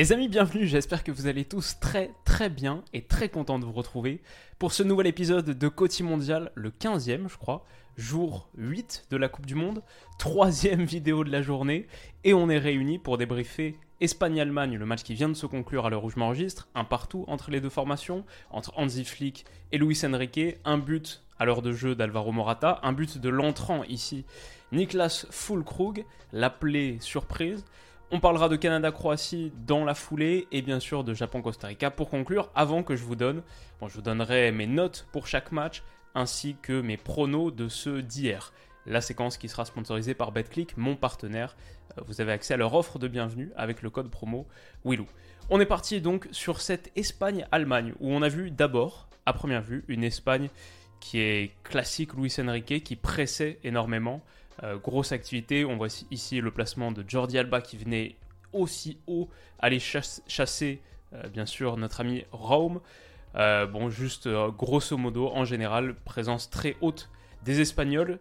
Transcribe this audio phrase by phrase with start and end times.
[0.00, 3.66] Les amis, bienvenue, j'espère que vous allez tous très très bien et très contents de
[3.66, 4.22] vous retrouver
[4.58, 7.66] pour ce nouvel épisode de Côté Mondial, le 15e je crois,
[7.98, 9.82] jour 8 de la Coupe du Monde,
[10.18, 11.86] troisième vidéo de la journée,
[12.24, 15.90] et on est réunis pour débriefer Espagne-Allemagne, le match qui vient de se conclure à
[15.90, 20.00] l'heure où je m'enregistre, un partout entre les deux formations, entre Hansi Flick et Luis
[20.02, 24.24] Enrique, un but à l'heure de jeu d'Alvaro Morata, un but de l'entrant ici,
[24.72, 27.66] Niklas Fulkrug, l'appelé surprise,
[28.12, 32.50] on parlera de Canada-Croatie dans la foulée et bien sûr de Japon-Costa Rica pour conclure
[32.54, 33.42] avant que je vous donne,
[33.86, 35.82] je vous donnerai mes notes pour chaque match
[36.14, 38.52] ainsi que mes pronos de ceux d'hier.
[38.86, 41.56] La séquence qui sera sponsorisée par BetClick, mon partenaire.
[41.98, 44.46] Euh, vous avez accès à leur offre de bienvenue avec le code promo
[44.84, 45.06] Willou.
[45.48, 49.84] On est parti donc sur cette Espagne-Allemagne où on a vu d'abord, à première vue,
[49.86, 50.48] une Espagne
[50.98, 54.22] qui est classique Luis Enrique, qui pressait énormément.
[54.62, 58.16] Euh, grosse activité, on voit ici le placement de Jordi Alba qui venait
[58.52, 60.82] aussi haut aller chasser,
[61.14, 62.80] euh, bien sûr, notre ami Raum.
[63.36, 67.10] Euh, bon, juste grosso modo, en général, présence très haute
[67.44, 68.18] des Espagnols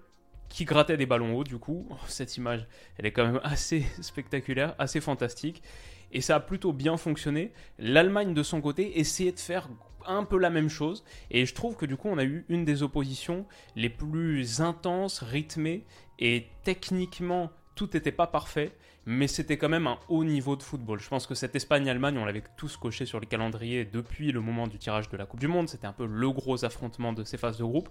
[0.50, 1.88] qui grattaient des ballons hauts, du coup.
[2.08, 5.64] Cette image, elle est quand même assez spectaculaire, assez fantastique.
[6.12, 7.54] Et ça a plutôt bien fonctionné.
[7.78, 9.70] L'Allemagne, de son côté, essayait de faire
[10.10, 11.04] un peu la même chose.
[11.32, 15.20] Et je trouve que du coup, on a eu une des oppositions les plus intenses,
[15.22, 15.86] rythmées
[16.20, 18.74] et techniquement, tout n'était pas parfait,
[19.06, 21.00] mais c'était quand même un haut niveau de football.
[21.00, 24.68] Je pense que cette Espagne-Allemagne, on l'avait tous coché sur le calendrier depuis le moment
[24.68, 25.70] du tirage de la Coupe du Monde.
[25.70, 27.90] C'était un peu le gros affrontement de ces phases de groupe.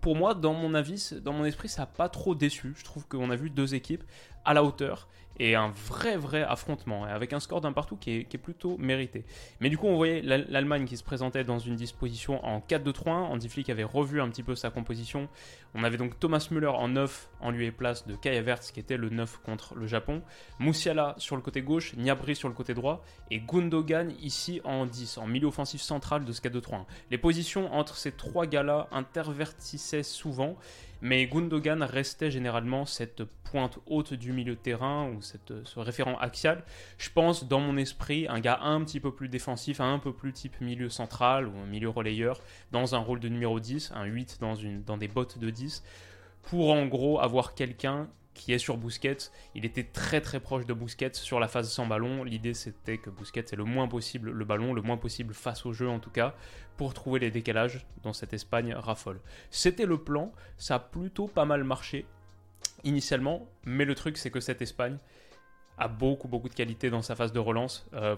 [0.00, 2.72] Pour moi, dans mon avis, dans mon esprit, ça n'a pas trop déçu.
[2.76, 4.04] Je trouve qu'on a vu deux équipes
[4.44, 5.08] à la hauteur
[5.38, 9.24] et un vrai vrai affrontement avec un score d'un partout qui est, plutôt mérité.
[9.60, 13.48] Mais du coup on voyait l'Allemagne qui se présentait dans une disposition en 4-2-3-1, Andy
[13.48, 15.28] Flick avait revu un petit peu sa composition.
[15.74, 18.80] On avait donc Thomas Müller en 9 en lieu et place de Kai Havertz qui
[18.80, 20.22] était le 9 contre le Japon,
[20.60, 25.18] Moussiala sur le côté gauche, Niabri sur le côté droit et Gundogan ici en 10
[25.18, 26.84] en milieu offensif central de ce 4-2-3-1.
[27.10, 30.56] Les positions entre ces trois gars-là intervertissaient souvent
[31.04, 36.64] mais Gundogan restait généralement cette pointe haute du milieu de terrain ou ce référent axial.
[36.96, 40.32] Je pense dans mon esprit un gars un petit peu plus défensif, un peu plus
[40.32, 42.40] type milieu central ou milieu relayeur
[42.72, 44.54] dans un rôle de numéro 10, un 8 dans,
[44.86, 45.63] dans des bottes de 10,
[46.42, 49.30] pour en gros avoir quelqu'un qui est sur Busquets.
[49.54, 52.24] Il était très très proche de Busquets sur la phase sans ballon.
[52.24, 55.72] L'idée c'était que Busquets ait le moins possible le ballon, le moins possible face au
[55.72, 56.34] jeu en tout cas,
[56.76, 59.20] pour trouver les décalages dans cette Espagne raffole.
[59.50, 62.06] C'était le plan, ça a plutôt pas mal marché
[62.82, 64.98] initialement, mais le truc c'est que cette Espagne
[65.78, 67.86] a beaucoup beaucoup de qualité dans sa phase de relance.
[67.94, 68.16] Euh,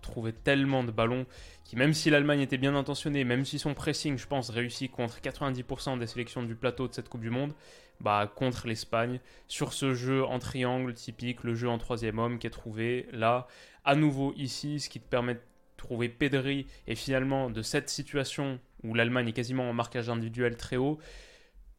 [0.00, 1.26] trouver tellement de ballons
[1.64, 5.20] qui, même si l'Allemagne était bien intentionnée, même si son pressing, je pense, réussit contre
[5.20, 7.52] 90% des sélections du plateau de cette Coupe du Monde,
[8.00, 12.46] bah, contre l'Espagne, sur ce jeu en triangle typique, le jeu en troisième homme qui
[12.46, 13.48] est trouvé là,
[13.84, 15.40] à nouveau ici, ce qui te permet de
[15.76, 20.76] trouver Pedri, et finalement de cette situation où l'Allemagne est quasiment en marquage individuel très
[20.76, 20.98] haut,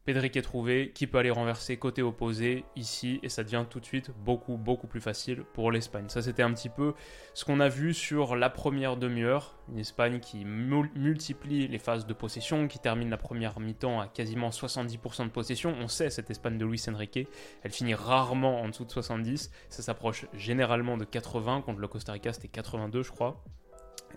[0.06, 3.80] Pedri qui est trouvé, qui peut aller renverser côté opposé ici, et ça devient tout
[3.80, 6.08] de suite beaucoup, beaucoup plus facile pour l'Espagne.
[6.08, 6.94] Ça, c'était un petit peu
[7.34, 9.58] ce qu'on a vu sur la première demi-heure.
[9.70, 14.48] Une Espagne qui multiplie les phases de possession, qui termine la première mi-temps à quasiment
[14.48, 15.76] 70% de possession.
[15.78, 17.28] On sait, cette Espagne de Luis Enrique,
[17.62, 19.50] elle finit rarement en dessous de 70.
[19.68, 21.60] Ça s'approche généralement de 80.
[21.60, 23.44] Contre le Costa Rica, c'était 82, je crois.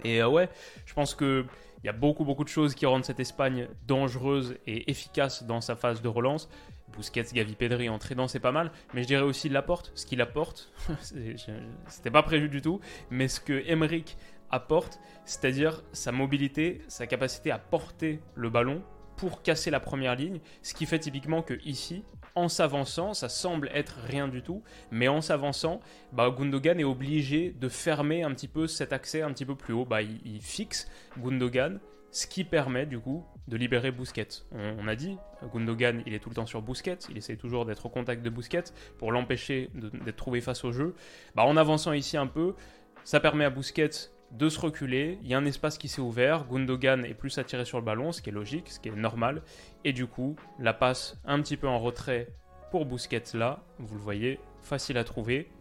[0.04, 0.50] Et euh, ouais,
[0.86, 1.46] je pense que
[1.84, 5.60] il y a beaucoup, beaucoup de choses qui rendent cette Espagne dangereuse et efficace dans
[5.60, 6.50] sa phase de relance.
[6.96, 8.72] Busquets, Gavi, Pedri, entrée dans, c'est pas mal.
[8.94, 9.92] Mais je dirais aussi Laporte.
[9.96, 10.72] Ce qu'il apporte,
[11.02, 12.80] c'était pas prévu du tout.
[13.10, 14.16] Mais ce que Emeric
[14.50, 18.82] apporte, c'est-à-dire sa mobilité, sa capacité à porter le ballon
[19.18, 20.40] pour casser la première ligne.
[20.62, 22.04] Ce qui fait typiquement que ici,
[22.36, 25.80] en s'avançant, ça semble être rien du tout, mais en s'avançant,
[26.12, 29.74] bah, Gundogan est obligé de fermer un petit peu cet accès un petit peu plus
[29.74, 29.86] haut.
[29.86, 31.80] Bah, il, fixe Gundogan,
[32.12, 34.44] ce qui permet du coup de libérer Busquets.
[34.52, 35.18] On, a dit,
[35.54, 38.30] Gundogan, il est tout le temps sur Busquets, il essaie toujours d'être au contact de
[38.30, 38.64] Busquets
[38.98, 40.96] pour l'empêcher d'être trouvé face au jeu.
[41.36, 42.56] Bah, en avançant ici un peu,
[43.04, 46.46] ça permet à Busquets de se reculer, il y a un espace qui s'est ouvert,
[46.46, 49.44] Gundogan est plus attiré sur le ballon, ce qui est logique, ce qui est normal,
[49.84, 52.30] et du coup, la passe un petit peu en retrait
[52.72, 55.52] pour Busquets là, vous le voyez, facile à trouver,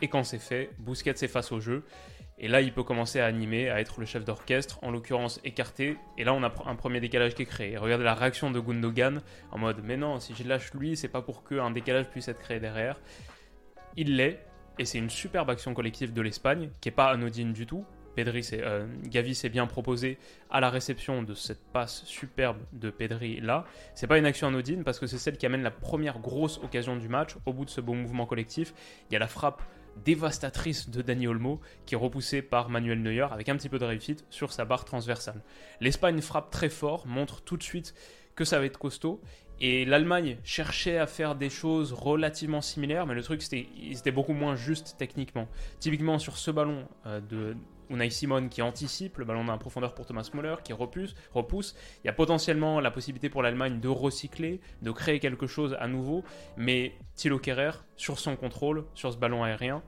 [0.00, 1.82] Et quand c'est fait, Busquets est face au jeu.
[2.38, 5.96] Et là, il peut commencer à animer, à être le chef d'orchestre, en l'occurrence écarté.
[6.16, 7.76] Et là, on a un premier décalage qui est créé.
[7.76, 11.22] regardez la réaction de Gundogan en mode Mais non, si je lâche lui, c'est pas
[11.22, 13.00] pour qu'un décalage puisse être créé derrière.
[13.96, 14.38] Il l'est,
[14.78, 17.84] et c'est une superbe action collective de l'Espagne, qui est pas anodine du tout.
[18.14, 20.18] Pedri, euh, Gavi s'est bien proposé
[20.50, 23.64] à la réception de cette passe superbe de Pedri là.
[23.94, 26.96] C'est pas une action anodine parce que c'est celle qui amène la première grosse occasion
[26.96, 27.36] du match.
[27.46, 28.74] Au bout de ce beau mouvement collectif,
[29.08, 29.62] il y a la frappe
[30.04, 33.84] dévastatrice de Dani Olmo qui est repoussée par Manuel Neuer avec un petit peu de
[33.84, 35.42] réussite sur sa barre transversale.
[35.80, 37.94] L'Espagne frappe très fort, montre tout de suite
[38.34, 39.20] que ça va être costaud.
[39.60, 44.54] Et l'Allemagne cherchait à faire des choses relativement similaires, mais le truc c'était beaucoup moins
[44.54, 45.48] juste techniquement.
[45.80, 47.56] Typiquement sur ce ballon euh, de
[47.90, 51.74] Unai Simon qui anticipe, le ballon d'un profondeur pour Thomas Muller qui repousse, repousse.
[52.04, 55.88] Il y a potentiellement la possibilité pour l'Allemagne de recycler, de créer quelque chose à
[55.88, 56.22] nouveau,
[56.56, 59.82] mais Thilo Kerrer, sur son contrôle, sur ce ballon aérien,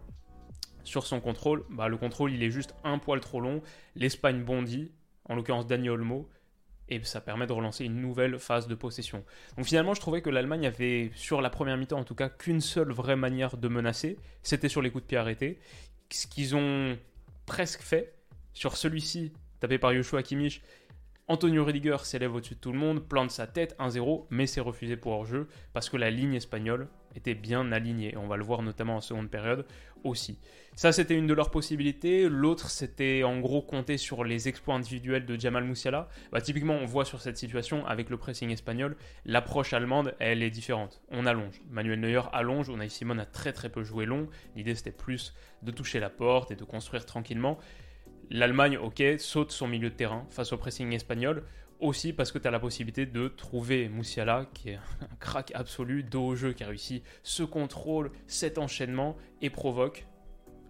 [0.82, 3.62] sur son contrôle, bah, le contrôle il est juste un poil trop long.
[3.94, 4.90] L'Espagne bondit,
[5.28, 6.28] en l'occurrence Daniel Olmo,
[6.90, 9.24] et ça permet de relancer une nouvelle phase de possession.
[9.56, 12.60] Donc finalement, je trouvais que l'Allemagne avait, sur la première mi-temps en tout cas, qu'une
[12.60, 15.58] seule vraie manière de menacer, c'était sur les coups de pied arrêtés.
[16.10, 16.98] Ce qu'ils ont
[17.46, 18.14] presque fait,
[18.52, 20.62] sur celui-ci, tapé par Joshua Kimmich,
[21.28, 24.96] Antonio Rudiger s'élève au-dessus de tout le monde, plante sa tête 1-0, mais c'est refusé
[24.96, 28.16] pour hors-jeu parce que la ligne espagnole était bien alignée.
[28.16, 29.66] On va le voir notamment en seconde période
[30.04, 30.38] aussi.
[30.76, 32.28] Ça, c'était une de leurs possibilités.
[32.28, 36.08] L'autre, c'était en gros compter sur les exploits individuels de Jamal Musiala.
[36.32, 40.50] Bah, typiquement, on voit sur cette situation, avec le pressing espagnol, l'approche allemande, elle est
[40.50, 41.02] différente.
[41.10, 41.60] On allonge.
[41.70, 44.28] Manuel Neuer allonge, Unai Simon a très très peu joué long.
[44.56, 47.58] L'idée, c'était plus de toucher la porte et de construire tranquillement.
[48.30, 51.42] L'Allemagne, ok, saute son milieu de terrain face au pressing espagnol,
[51.80, 56.02] aussi parce que tu as la possibilité de trouver Moussiala, qui est un crack absolu,
[56.02, 60.06] dos au jeu, qui a réussi ce contrôle, cet enchaînement, et provoque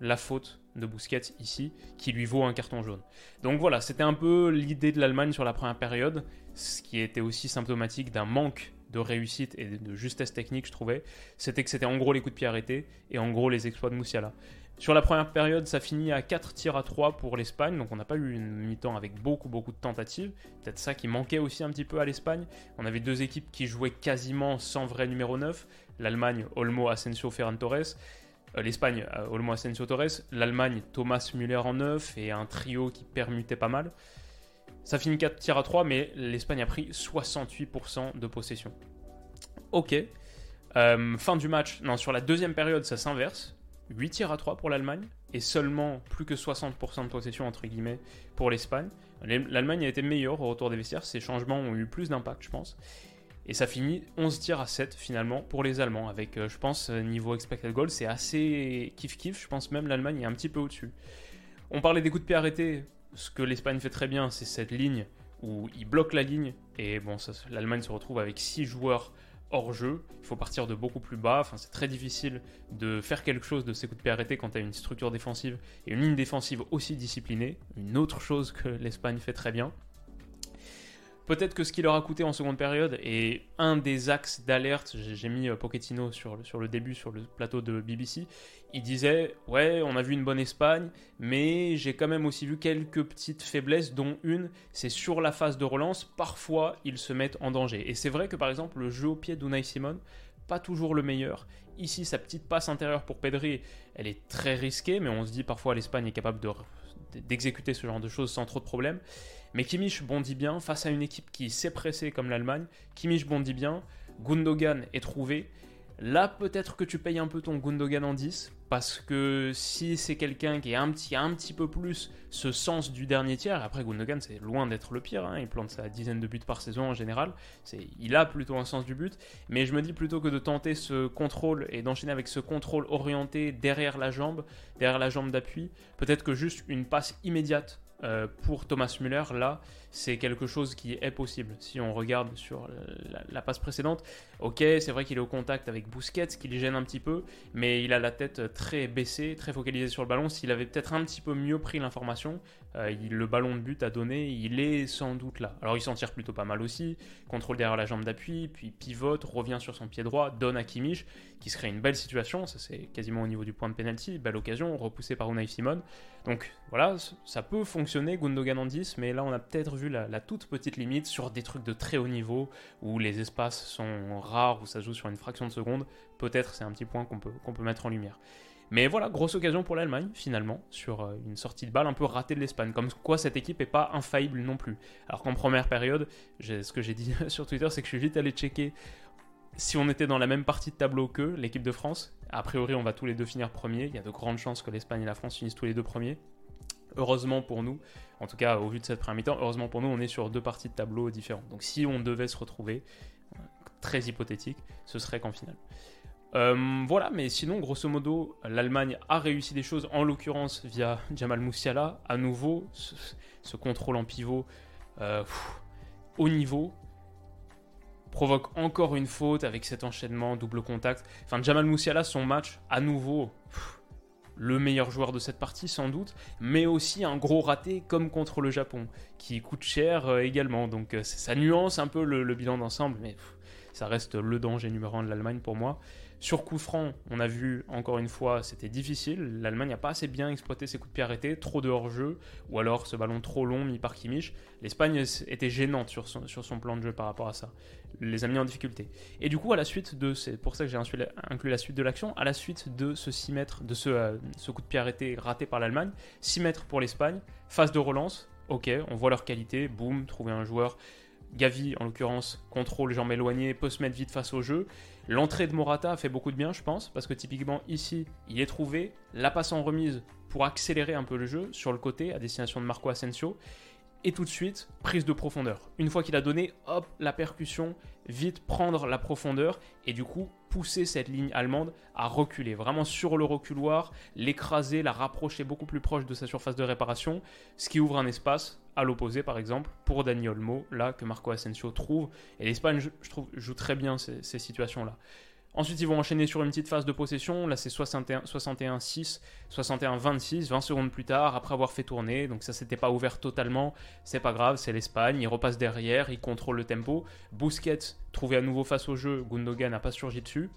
[0.00, 3.02] la faute de Busquets ici, qui lui vaut un carton jaune.
[3.42, 6.24] Donc voilà, c'était un peu l'idée de l'Allemagne sur la première période,
[6.54, 11.04] ce qui était aussi symptomatique d'un manque de réussite et de justesse technique, je trouvais.
[11.36, 13.90] C'était que c'était en gros les coups de pied arrêtés et en gros les exploits
[13.90, 14.32] de Moussiala.
[14.80, 17.96] Sur la première période, ça finit à 4 tirs à 3 pour l'Espagne, donc on
[17.96, 20.30] n'a pas eu une mi-temps avec beaucoup beaucoup de tentatives.
[20.64, 22.46] Peut-être ça qui manquait aussi un petit peu à l'Espagne.
[22.78, 25.66] On avait deux équipes qui jouaient quasiment sans vrai numéro 9.
[25.98, 27.94] L'Allemagne, Olmo, Asensio, Ferran Torres.
[28.56, 30.22] Euh, L'Espagne, euh, Olmo, Asensio, Torres.
[30.32, 33.92] L'Allemagne, Thomas Müller en 9 et un trio qui permutait pas mal.
[34.84, 38.72] Ça finit 4 tirs à 3, mais l'Espagne a pris 68% de possession.
[39.72, 39.94] Ok.
[40.76, 43.59] Euh, fin du match, non, sur la deuxième période, ça s'inverse.
[43.90, 47.98] 8 tirs à 3 pour l'Allemagne et seulement plus que 60% de possession entre guillemets
[48.36, 48.88] pour l'Espagne.
[49.22, 52.50] L'Allemagne a été meilleure au retour des vestiaires, ces changements ont eu plus d'impact je
[52.50, 52.76] pense.
[53.46, 56.90] Et ça finit 11 tirs à 7 finalement pour les Allemands avec euh, je pense
[56.90, 60.48] euh, niveau expected goal c'est assez kiff kiff, je pense même l'Allemagne est un petit
[60.48, 60.92] peu au-dessus.
[61.70, 62.84] On parlait des coups de pied arrêtés,
[63.14, 65.06] ce que l'Espagne fait très bien c'est cette ligne
[65.42, 67.16] où ils bloquent la ligne et bon
[67.50, 69.12] l'Allemagne se retrouve avec 6 joueurs
[69.50, 70.04] hors jeu.
[70.20, 71.40] Il faut partir de beaucoup plus bas.
[71.40, 72.40] Enfin, c'est très difficile
[72.72, 75.10] de faire quelque chose de ces coups de pied arrêtés quand tu as une structure
[75.10, 77.58] défensive et une ligne défensive aussi disciplinée.
[77.76, 79.72] Une autre chose que l'Espagne fait très bien.
[81.30, 84.96] Peut-être que ce qui leur a coûté en seconde période est un des axes d'alerte.
[84.96, 88.26] J'ai mis euh, Pochettino sur le, début, sur le plateau de BBC.
[88.74, 90.90] Il disait Ouais, on a vu une bonne Espagne,
[91.20, 95.56] mais j'ai quand même aussi vu quelques petites faiblesses, dont une, c'est sur la phase
[95.56, 96.02] de relance.
[96.02, 97.88] Parfois, ils se mettent en danger.
[97.88, 100.00] Et c'est vrai que par exemple, le jeu au pied d'Unai Simon,
[100.48, 101.46] pas toujours le meilleur.
[101.78, 103.60] Ici, sa petite passe intérieure pour Pedri,
[103.94, 106.40] elle est très risquée, mais on se dit parfois l'Espagne est capable
[107.14, 108.98] d'exécuter ce genre de choses sans trop de problèmes.
[109.54, 112.66] Mais Kimmich bondit bien face à une équipe qui s'est pressée comme l'Allemagne.
[112.94, 113.82] Kimmich bondit bien,
[114.20, 115.50] Gundogan est trouvé.
[115.98, 120.16] Là, peut-être que tu payes un peu ton Gundogan en 10, parce que si c'est
[120.16, 123.84] quelqu'un qui a un petit, un petit peu plus ce sens du dernier tiers, après
[123.84, 126.84] Gundogan c'est loin d'être le pire, hein, il plante sa dizaine de buts par saison
[126.84, 127.34] en général,
[127.98, 129.18] il a plutôt un sens du but,
[129.50, 132.86] mais je me dis plutôt que de tenter ce contrôle et d'enchaîner avec ce contrôle
[132.88, 134.44] orienté derrière la jambe,
[134.78, 139.60] derrière la jambe d'appui, peut-être que juste une passe immédiate euh, pour Thomas Müller, là,
[139.90, 141.54] c'est quelque chose qui est possible.
[141.58, 142.68] Si on regarde sur
[143.30, 144.02] la, passe précédente,
[144.38, 147.24] ok, c'est vrai qu'il est au contact avec Busquets, qui le gêne un petit peu,
[147.54, 150.28] mais il a la tête très baissée, très focalisée sur le ballon.
[150.28, 152.40] S'il avait peut-être un petit peu mieux pris l'information,
[152.76, 155.56] euh, le ballon de but à donner, il est sans doute là.
[155.60, 156.96] Alors il s'en tire plutôt pas mal aussi,
[157.28, 161.04] contrôle derrière la jambe d'appui, puis pivote, revient sur son pied droit, donne à Kimmich,
[161.40, 164.36] qui serait une belle situation, ça c'est quasiment au niveau du point de penalty, belle
[164.36, 165.82] occasion, repoussé par Unai Simon.
[166.24, 170.20] Donc voilà, ça peut fonctionner, Gundogan en 10, mais là on a peut-être vu la,
[170.20, 172.50] toute petite limite sur des trucs de très haut niveau,
[172.82, 175.86] où les espaces sont rares, où ça joue sur une fraction de seconde,
[176.18, 178.18] peut-être c'est un petit point qu'on peut, qu'on peut mettre en lumière.
[178.70, 182.04] Mais voilà, grosse occasion pour l'Allemagne, finalement, sur euh, une sortie de balle un peu
[182.04, 182.72] ratée de l'Espagne.
[182.72, 184.76] Comme quoi, cette équipe n'est pas infaillible non plus.
[185.08, 186.06] Alors qu'en première période,
[186.40, 188.72] ce que j'ai dit sur Twitter, c'est que je suis vite allé checker
[189.56, 192.16] si on était dans la même partie de tableau que l'équipe de France.
[192.30, 193.86] A priori, on va tous les deux finir premiers.
[193.86, 195.82] Il y a de grandes chances que l'Espagne et la France finissent tous les deux
[195.82, 196.16] premiers.
[196.96, 197.78] Heureusement pour nous,
[198.18, 200.28] en tout cas au vu de cette première mi-temps, heureusement pour nous, on est sur
[200.30, 201.48] deux parties de tableau différentes.
[201.48, 202.82] Donc si on devait se retrouver,
[203.80, 205.56] très hypothétique, ce serait qu'en finale.
[206.34, 211.40] Euh, voilà, mais sinon, grosso modo, l'Allemagne a réussi des choses, en l'occurrence via Jamal
[211.40, 214.46] Moussiala, à nouveau, ce, contrôle en pivot
[215.00, 215.24] euh,
[216.18, 216.72] au niveau,
[218.12, 221.04] provoque encore une faute avec cet enchaînement, double contact.
[221.24, 223.30] Enfin, Jamal Moussiala, son match, à nouveau,
[224.36, 228.40] le meilleur joueur de cette partie sans doute, mais aussi un gros raté comme contre
[228.40, 228.86] le Japon,
[229.18, 230.68] qui coûte cher euh, également.
[230.68, 233.16] Donc ça nuance un peu le, bilan d'ensemble, mais
[233.72, 235.80] ça reste le danger numéro un de l'Allemagne pour moi.
[236.20, 239.40] Sur coup franc, on a vu encore une fois, c'était difficile.
[239.40, 242.18] L'Allemagne n'a pas assez bien exploité ses coups de pied arrêtés, trop de hors-jeu,
[242.50, 244.34] ou alors ce ballon trop long mis par Kimmich.
[244.60, 247.50] L'Espagne était gênante sur son, plan de jeu par rapport à ça.
[248.02, 248.90] Les a mis en difficulté.
[249.22, 251.76] Et du coup, à la suite de, c'est pour ça que j'ai inclus la suite
[251.76, 254.66] de l'action, à la suite de ce 6 mètres, de ce, euh, ce coup de
[254.66, 259.08] pied arrêté raté par l'Allemagne, 6 mètres pour l'Espagne, phase de relance, ok, on voit
[259.08, 260.76] leur qualité, boum, trouver un joueur
[261.36, 264.66] Gavi, en l'occurrence, contrôle, jambes éloignées, peut se mettre vite face au jeu.
[265.08, 268.40] L'entrée de Morata a fait beaucoup de bien, je pense, parce que typiquement ici, il
[268.40, 272.12] est trouvé la passe en remise pour accélérer un peu le jeu sur le côté
[272.12, 273.36] à destination de Marco Asensio.
[274.02, 275.70] Et tout de suite, prise de profondeur.
[275.78, 277.74] Une fois qu'il a donné, hop, la percussion,
[278.08, 283.18] vite prendre la profondeur et du coup pousser cette ligne allemande à reculer, vraiment sur
[283.18, 287.20] le reculoir, l'écraser, la rapprocher beaucoup plus proche de sa surface de réparation,
[287.58, 291.30] ce qui ouvre un espace à l'opposé par exemple pour Daniel Mo, là que Marco
[291.30, 292.08] Asensio trouve.
[292.40, 294.96] Et l'Espagne, je, trouve, joue très bien ces, situations-là.
[295.52, 297.46] Ensuite, ils vont enchaîner sur une petite phase de possession.
[297.48, 302.28] Là, c'est 61-6, 61-26, 20 secondes plus tard, après avoir fait tourner.
[302.28, 303.74] Donc ça, s'était pas ouvert totalement.
[304.04, 305.20] C'est pas grave, c'est l'Espagne.
[305.20, 307.04] Ils repassent derrière, ils contrôlent le tempo.
[307.32, 310.50] Busquets, trouvé à nouveau face au jeu, Gundogan n'a pas surgi dessus.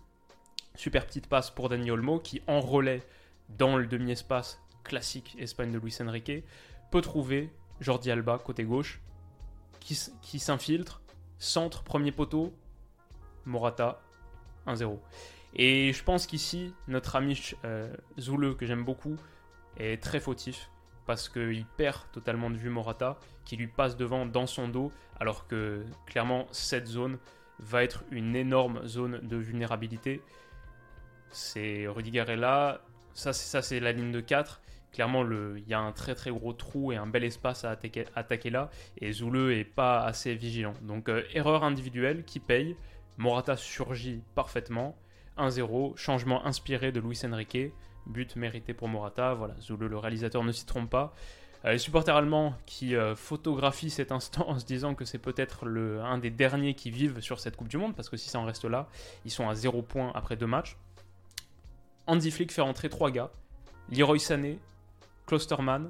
[0.76, 3.02] Super petite passe pour Dani Olmo, qui en relais
[3.50, 6.44] dans le demi-espace classique Espagne de Luis Enrique,
[6.92, 9.02] peut trouver Jordi Alba, côté gauche,
[9.80, 11.02] qui, qui s'infiltre,
[11.40, 12.54] centre, premier poteau,
[13.46, 14.02] Morata,
[14.68, 14.98] 1-0.
[15.56, 19.16] Et je pense qu'ici, notre ami euh, Zoule, que j'aime beaucoup,
[19.78, 20.70] est très fautif
[21.06, 25.48] parce qu'il perd totalement de vue Morata, qui lui passe devant dans son dos, alors
[25.48, 27.18] que clairement cette zone
[27.60, 30.22] va être une énorme zone de vulnérabilité.
[31.30, 32.82] C'est Rudiger est là,
[33.14, 34.62] ça c'est la ligne de 4.
[34.92, 38.50] Clairement, il y a un très très gros trou et un bel espace à attaquer,
[38.52, 38.70] là,
[39.02, 40.76] et Zoule est pas assez vigilant.
[40.84, 42.78] Donc euh, erreur individuelle qui paye.
[43.18, 44.96] Morata surgit parfaitement.
[45.38, 47.74] 1-0, changement inspiré de Luis Enrique,
[48.06, 49.34] but mérité pour Morata.
[49.34, 51.14] Voilà, Zulu, le réalisateur, ne s'y trompe pas.
[51.66, 55.68] Euh, les supporters allemands qui euh, photographient cet instant en se disant que c'est peut-être
[56.04, 58.46] un des derniers qui vivent sur cette Coupe du Monde, parce que si ça en
[58.46, 58.90] reste là,
[59.26, 60.78] ils sont à 0 points après deux matchs.
[62.06, 63.32] Andy Flick fait rentrer trois gars
[63.90, 64.60] Leroy Sané,
[65.26, 65.90] Klosterman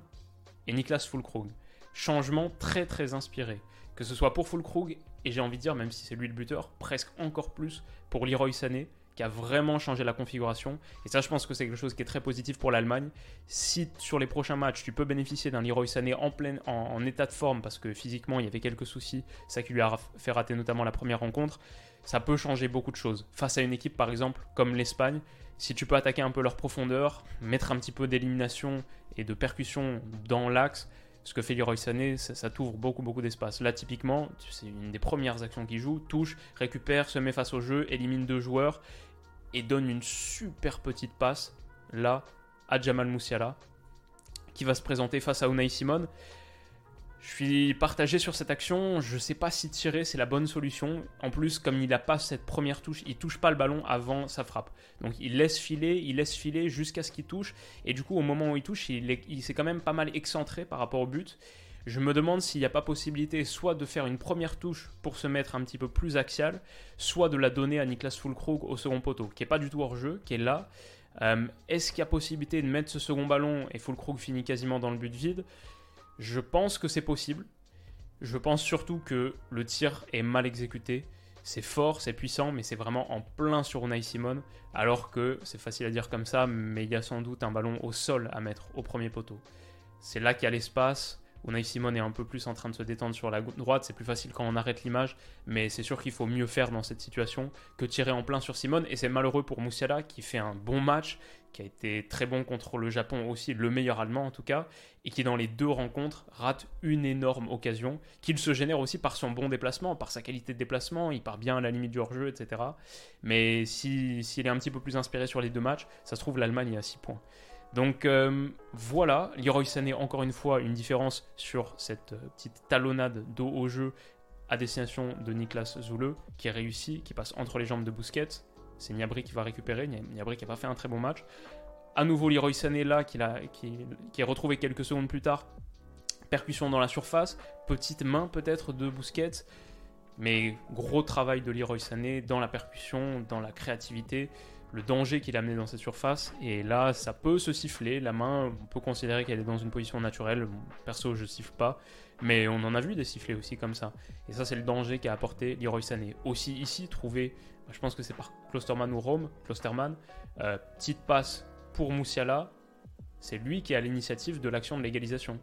[0.68, 1.50] et Niklas Fulkrug.
[1.94, 3.60] Changement très très inspiré.
[3.96, 6.34] Que ce soit pour Fulkrug et j'ai envie de dire, même si c'est lui le
[6.34, 10.80] buteur, presque encore plus pour Leroy Sané, qui a vraiment changé la configuration.
[11.06, 13.10] Et ça, je pense que c'est quelque chose qui est très positif pour l'Allemagne.
[13.46, 17.26] Si sur les prochains matchs, tu peux bénéficier d'un Leroy Sané en, plein, en, état
[17.26, 20.32] de forme, parce que physiquement, il y avait quelques soucis, ça qui lui a fait
[20.32, 21.60] rater notamment la première rencontre,
[22.04, 23.28] ça peut changer beaucoup de choses.
[23.32, 25.22] Face à une équipe, par exemple, comme l'Espagne,
[25.58, 28.84] si tu peux attaquer un peu leur profondeur, mettre un petit peu d'élimination
[29.16, 30.90] et de percussion dans l'axe,
[31.24, 33.62] ce que fait Leroy Sané, ça, t'ouvre beaucoup, beaucoup d'espace.
[33.62, 36.00] Là, typiquement, c'est une des premières actions qu'il joue.
[36.00, 38.82] Touche, récupère, se met face au jeu, élimine deux joueurs
[39.54, 41.56] et donne une super petite passe,
[41.92, 42.24] là,
[42.68, 43.56] à Jamal Moussiala,
[44.54, 46.08] qui va se présenter face à Unai Simon.
[47.24, 49.00] Je suis partagé sur cette action.
[49.00, 51.06] Je ne sais pas si tirer c'est la bonne solution.
[51.22, 54.28] En plus, comme il n'a pas cette première touche, il touche pas le ballon avant
[54.28, 54.70] sa frappe.
[55.00, 57.56] Donc il laisse filer, il laisse filer jusqu'à ce qu'il touche.
[57.86, 60.66] Et du coup, au moment où il touche, il, s'est quand même pas mal excentré
[60.66, 61.40] par rapport au but.
[61.86, 65.16] Je me demande s'il n'y a pas possibilité soit de faire une première touche pour
[65.16, 66.62] se mettre un petit peu plus axial,
[66.98, 69.82] soit de la donner à Niklas Fulkrug au second poteau, qui est pas du tout
[69.82, 70.70] hors jeu, qui est là.
[71.22, 74.80] Euh, est-ce qu'il y a possibilité de mettre ce second ballon et Fulkrug finit quasiment
[74.80, 75.46] dans le but vide?
[76.20, 77.46] Je pense que c'est possible.
[78.22, 81.06] Je pense surtout que le tir est mal exécuté.
[81.44, 84.42] C'est fort, c'est puissant, mais c'est vraiment en plein sur Unai Simon.
[84.74, 87.52] Alors que c'est facile à dire comme ça, mais il y a sans doute un
[87.52, 89.40] ballon au sol à mettre au premier poteau.
[90.00, 91.20] C'est là qu'il y a l'espace.
[91.46, 93.84] Unai Simon est un peu plus en train de se détendre sur la droite.
[93.84, 96.84] C'est plus facile quand on arrête l'image, mais c'est sûr qu'il faut mieux faire dans
[96.84, 98.86] cette situation que tirer en plein sur Simon.
[98.88, 101.20] Et c'est malheureux pour Moussiala qui fait un bon match,
[101.54, 104.68] qui a été très bon contre le Japon aussi, le meilleur allemand en tout cas,
[105.06, 109.16] et qui dans les deux rencontres rate une énorme occasion, qu'il se génère aussi par
[109.16, 112.00] son bon déplacement, par sa qualité de déplacement, il part bien à la limite du
[112.00, 112.62] hors-jeu, etc.
[113.22, 116.38] Mais s'il est un petit peu plus inspiré sur les deux matchs, ça se trouve
[116.38, 117.22] l'Allemagne est à 6 points.
[117.74, 123.24] Donc euh, voilà, Leroy Sané, encore une fois, une différence sur cette euh, petite talonnade
[123.34, 123.94] dos au jeu
[124.50, 128.44] à destination de Niklas Zoule, qui est réussi, qui passe entre les jambes de Busquets.
[128.78, 131.24] C'est Niabri qui va récupérer, Niabri qui n'a pas fait un très bon match.
[131.96, 133.20] À nouveau, Leroy Sané là, qui,
[134.12, 135.46] qui est retrouvé quelques secondes plus tard.
[136.30, 137.38] Percussion dans la surface,
[137.68, 139.46] petite main peut-être de Busquets,
[140.18, 144.30] mais gros travail de Leroy Sané dans la percussion, dans la créativité
[144.74, 146.34] le danger qu'il a amené dans cette surface.
[146.42, 148.00] Et là, ça peut se siffler.
[148.00, 150.48] La main, on peut considérer qu'elle est dans une position naturelle.
[150.84, 151.80] Perso, je siffle pas.
[152.22, 153.94] Mais on en a vu des sifflets aussi comme ça.
[154.28, 156.16] Et ça, c'est le danger qu'a apporté Leroy Sané.
[156.26, 157.36] Aussi ici, trouvé,
[157.72, 159.96] je pense que c'est par Klosterman ou Rome, Klosterman,
[160.42, 162.52] euh, petite passe pour Moussiala.
[163.20, 165.40] C'est lui qui a l'initiative de l'action de légalisation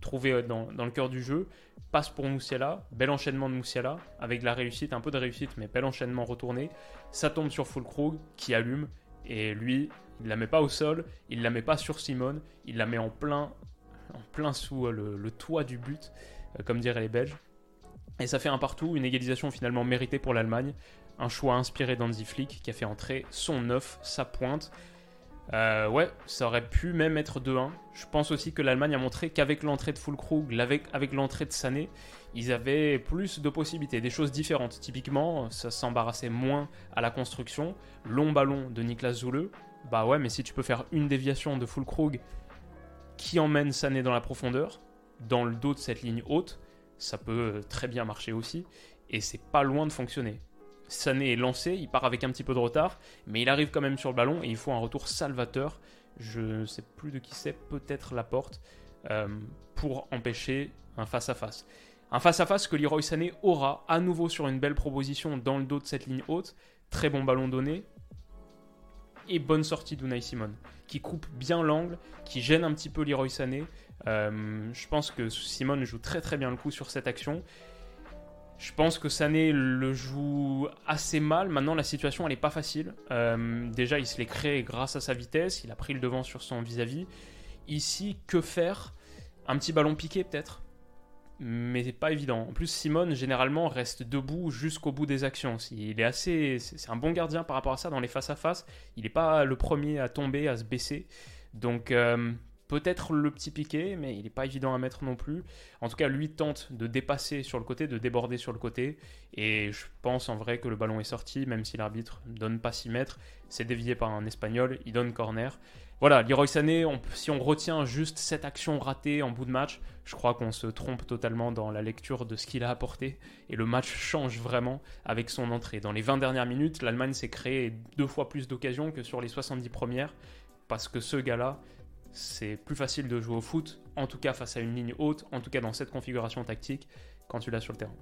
[0.00, 1.48] trouvé euh, dans, le cœur du jeu.
[1.90, 5.68] Passe pour Moussiala, bel enchaînement de Moussiala, avec la réussite, un peu de réussite, mais
[5.68, 6.70] bel enchaînement retourné.
[7.10, 8.88] Ça tombe sur Fulkrug qui allume,
[9.24, 9.88] et lui,
[10.20, 12.98] il la met pas au sol, il la met pas sur Simone, il la met
[12.98, 13.52] en plein,
[14.12, 16.12] en plein sous euh, le, toit du but,
[16.64, 17.36] comme diraient les Belges.
[18.20, 20.72] Et ça fait un partout, une égalisation finalement méritée pour l'Allemagne.
[21.18, 24.72] Un choix inspiré d'Anzi Flick qui a fait entrer son 9, sa pointe.
[25.52, 27.70] Euh, ouais, ça aurait pu même être 2-1.
[27.92, 31.52] Je pense aussi que l'Allemagne a montré qu'avec l'entrée de Fulkrug, avec, avec l'entrée de
[31.52, 31.90] Sané,
[32.34, 34.80] ils avaient plus de possibilités, des choses différentes.
[34.80, 37.74] Typiquement, ça s'embarrassait moins à la construction.
[38.04, 39.50] Long ballon de Niklas Zoule.
[39.90, 42.20] Bah ouais, mais si tu peux faire une déviation de Fulkrug
[43.16, 44.80] qui emmène Sané dans la profondeur,
[45.20, 46.58] dans le dos de cette ligne haute,
[46.96, 48.64] ça peut très bien marcher aussi.
[49.10, 50.40] Et c'est pas loin de fonctionner.
[50.88, 53.80] Sané est lancé, il part avec un petit peu de retard, mais il arrive quand
[53.80, 55.80] même sur le ballon et il faut un retour salvateur.
[56.18, 58.60] Je ne sais plus de qui c'est, peut-être la porte,
[59.10, 59.28] euh,
[59.74, 61.66] pour empêcher un face-à-face.
[62.10, 65.80] Un face-à-face que Leroy Sané aura à nouveau sur une belle proposition dans le dos
[65.80, 66.54] de cette ligne haute.
[66.90, 67.84] Très bon ballon donné.
[69.28, 70.50] Et bonne sortie d'Unai Simon,
[70.86, 73.64] qui coupe bien l'angle, qui gêne un petit peu Leroy Sané.
[74.06, 77.42] Euh, je pense que Simon joue très très bien le coup sur cette action.
[78.58, 81.48] Je pense que Sané le joue assez mal.
[81.48, 82.94] Maintenant, la situation, elle n'est pas facile.
[83.10, 85.64] Euh, déjà, il se l'est créé grâce à sa vitesse.
[85.64, 87.06] Il a pris le devant sur son vis-à-vis.
[87.68, 88.94] Ici, que faire?
[89.46, 90.62] Un petit ballon piqué, peut-être
[91.40, 92.46] mais c'est pas évident.
[92.48, 95.56] En plus, Simone généralement reste debout jusqu'au bout des actions.
[95.72, 98.36] Il est assez, c'est un bon gardien par rapport à ça dans les face à
[98.36, 98.64] face.
[98.96, 101.06] Il n'est pas le premier à tomber, à se baisser.
[101.52, 102.32] Donc euh,
[102.68, 105.44] Peut-être le petit piqué, mais il n'est pas évident à mettre non plus.
[105.80, 108.96] En tout cas, lui tente de dépasser sur le côté, de déborder sur le côté.
[109.34, 112.58] Et je pense en vrai que le ballon est sorti, même si l'arbitre ne donne
[112.58, 113.18] pas 6 mètres.
[113.50, 115.58] C'est dévié par un espagnol, il donne corner.
[116.00, 120.14] Voilà, Leroy Sané, si on retient juste cette action ratée en bout de match, je
[120.14, 123.18] crois qu'on se trompe totalement dans la lecture de ce qu'il a apporté.
[123.48, 125.80] Et le match change vraiment avec son entrée.
[125.80, 129.28] Dans les 20 dernières minutes, l'Allemagne s'est créé deux fois plus d'occasions que sur les
[129.28, 130.12] 70 premières.
[130.66, 131.60] Parce que ce gars-là,
[132.14, 135.26] c'est plus facile de jouer au foot, en tout cas face à une ligne haute,
[135.32, 136.88] en tout cas dans cette configuration tactique,
[137.28, 137.94] quand tu l'as sur le terrain.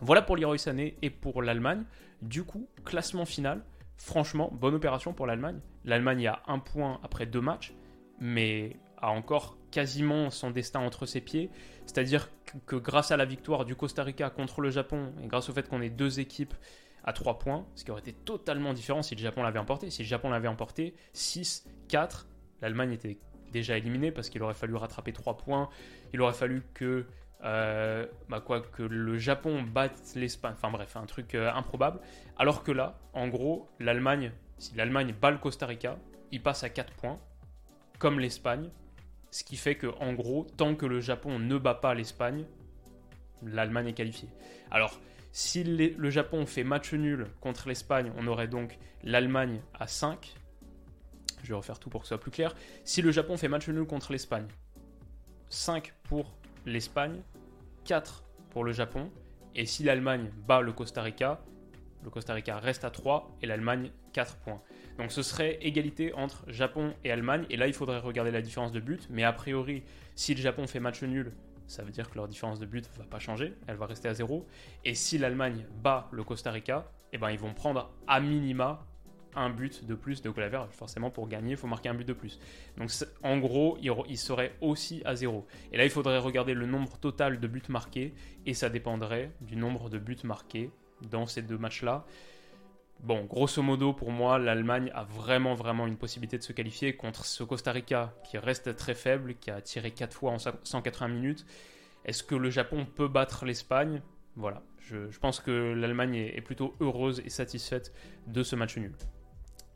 [0.00, 0.56] Voilà pour Leroy
[1.02, 1.84] et pour l'Allemagne.
[2.22, 3.62] Du coup, classement final,
[3.96, 5.60] franchement, bonne opération pour l'Allemagne.
[5.84, 7.74] L'Allemagne a un point après deux matchs,
[8.18, 11.50] mais a encore quasiment son destin entre ses pieds.
[11.86, 12.30] C'est-à-dire
[12.66, 15.68] que grâce à la victoire du Costa Rica contre le Japon, et grâce au fait
[15.68, 16.54] qu'on ait deux équipes
[17.04, 19.90] à trois points, ce qui aurait été totalement différent si le Japon l'avait emporté.
[19.90, 22.26] Si le Japon l'avait emporté, 6, 4,
[22.62, 23.18] l'Allemagne était
[23.52, 25.68] déjà éliminée parce qu'il aurait fallu rattraper 3 points.
[26.12, 27.06] Il aurait fallu que,
[27.44, 30.54] euh, bah que le Japon batte l'Espagne.
[30.56, 32.00] Enfin bref, un truc euh, improbable.
[32.36, 35.98] Alors que là, en gros, l'Allemagne, si l'Allemagne bat le Costa Rica,
[36.32, 37.18] il passe à 4 points,
[37.98, 38.70] comme l'Espagne.
[39.32, 42.46] Ce qui fait que, en gros, tant que le Japon ne bat pas l'Espagne,
[43.44, 44.28] l'Allemagne est qualifiée.
[44.72, 50.34] Alors, si le Japon fait match nul contre l'Espagne, on aurait donc l'Allemagne à 5,
[51.44, 52.54] je vais refaire tout pour que ce soit plus clair.
[52.84, 54.46] Si le Japon fait match nul contre l'Espagne,
[55.48, 57.22] 5 pour l'Espagne,
[57.84, 59.10] 4 pour le Japon.
[59.54, 61.40] Et si l'Allemagne bat le Costa Rica,
[62.04, 64.62] le Costa Rica reste à 3 et l'Allemagne 4 points.
[64.98, 67.46] Donc ce serait égalité entre Japon et Allemagne.
[67.50, 69.06] Et là, il faudrait regarder la différence de but.
[69.10, 69.82] Mais a priori,
[70.14, 71.32] si le Japon fait match nul,
[71.66, 73.54] ça veut dire que leur différence de but ne va pas changer.
[73.66, 74.46] Elle va rester à 0.
[74.84, 78.86] Et si l'Allemagne bat le Costa Rica, eh ben, ils vont prendre à minima
[79.34, 80.64] un but de plus de Claver.
[80.70, 82.38] Forcément, pour gagner, il faut marquer un but de plus.
[82.76, 82.90] Donc,
[83.22, 85.46] en gros, il, serait aussi à zéro.
[85.72, 88.14] Et là, il faudrait regarder le nombre total de buts marqués,
[88.46, 90.70] et ça dépendrait du nombre de buts marqués
[91.10, 92.04] dans ces deux matchs-là.
[93.02, 97.24] Bon, grosso modo, pour moi, l'Allemagne a vraiment, vraiment une possibilité de se qualifier contre
[97.24, 101.46] ce Costa Rica qui reste très faible, qui a tiré 4 fois en 180 minutes.
[102.04, 104.02] Est-ce que le Japon peut battre l'Espagne?
[104.36, 107.92] Voilà, je, pense que l'Allemagne est, plutôt heureuse et satisfaite
[108.26, 108.92] de ce match nul.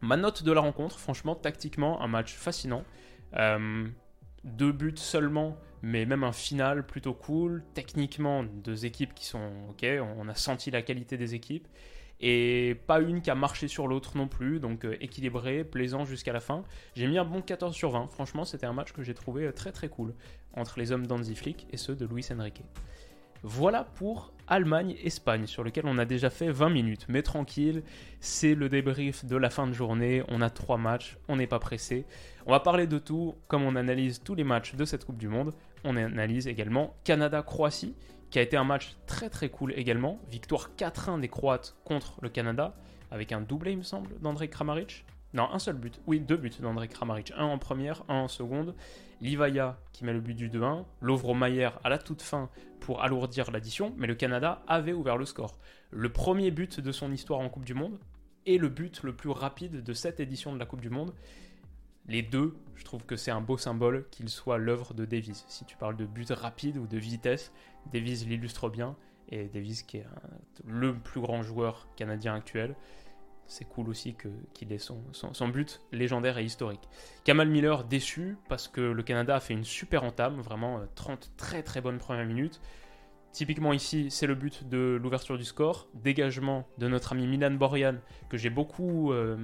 [0.05, 2.85] Ma note de la rencontre, franchement, tactiquement, un match fascinant.
[3.37, 3.87] Euh,
[4.45, 7.65] deux buts seulement, mais même un final plutôt cool.
[7.73, 9.87] Techniquement, deux équipes qui sont ok,
[10.19, 11.67] on a senti la qualité des équipes
[12.21, 16.33] et pas une qui a marché sur l'autre non plus, donc euh, équilibré, plaisant jusqu'à
[16.33, 16.65] la fin.
[16.95, 19.53] J'ai mis un bon 14 sur 20, franchement c'était un match que j'ai trouvé euh,
[19.53, 20.15] très très cool,
[20.55, 22.63] entre les hommes d'Anzi Flick et ceux de Luis Enrique.
[23.47, 27.83] Voilà pour Allemagne-Espagne, sur lequel on a déjà fait 20 minutes, mais tranquille,
[28.19, 31.59] c'est le débrief de la fin de journée, on a trois matchs, on n'est pas
[31.59, 32.07] pressé.
[32.47, 35.29] On va parler de tout, comme on analyse tous les matchs de cette Coupe du
[35.29, 35.53] Monde,
[35.85, 37.95] on analyse également Canada-Croatie,
[38.31, 40.19] qui a été un match très très cool également.
[40.31, 42.75] Victoire 4-1 des Croates contre le Canada,
[43.11, 45.05] avec un doublé, il me semble, d'André Kramaric.
[45.35, 46.01] Non, un seul but.
[46.07, 47.33] Oui, deux buts d'André Kramaric.
[47.37, 48.75] Un en première, un en seconde.
[49.21, 50.85] Livaya qui met le but du 2-1.
[51.01, 52.49] Lovro Mayer à la toute fin
[52.81, 53.93] pour alourdir l'addition.
[53.99, 55.59] Mais le Canada avait ouvert le score.
[55.91, 57.99] Le premier but de son histoire en Coupe du Monde
[58.47, 61.13] et le but le plus rapide de cette édition de la Coupe du Monde
[62.07, 65.45] les deux, je trouve que c'est un beau symbole qu'il soit l'œuvre de Davis.
[65.49, 67.53] Si tu parles de but rapide ou de vitesse,
[67.93, 68.97] Davis l'illustre bien.
[69.31, 70.07] Et Davis qui est
[70.67, 72.77] le plus grand joueur canadien actuel.
[73.47, 74.17] C'est cool aussi
[74.55, 76.89] qu'il ait son, son, but légendaire et historique.
[77.25, 81.29] Kamal Miller déçu parce que le Canada a fait une super entame, vraiment 30 euh,
[81.37, 82.61] très très bonnes premières minutes.
[83.35, 85.89] Typiquement ici, c'est le but de l'ouverture du score.
[85.95, 87.97] Dégagement de notre ami Milan Borjan,
[88.29, 89.37] que j'ai beaucoup euh,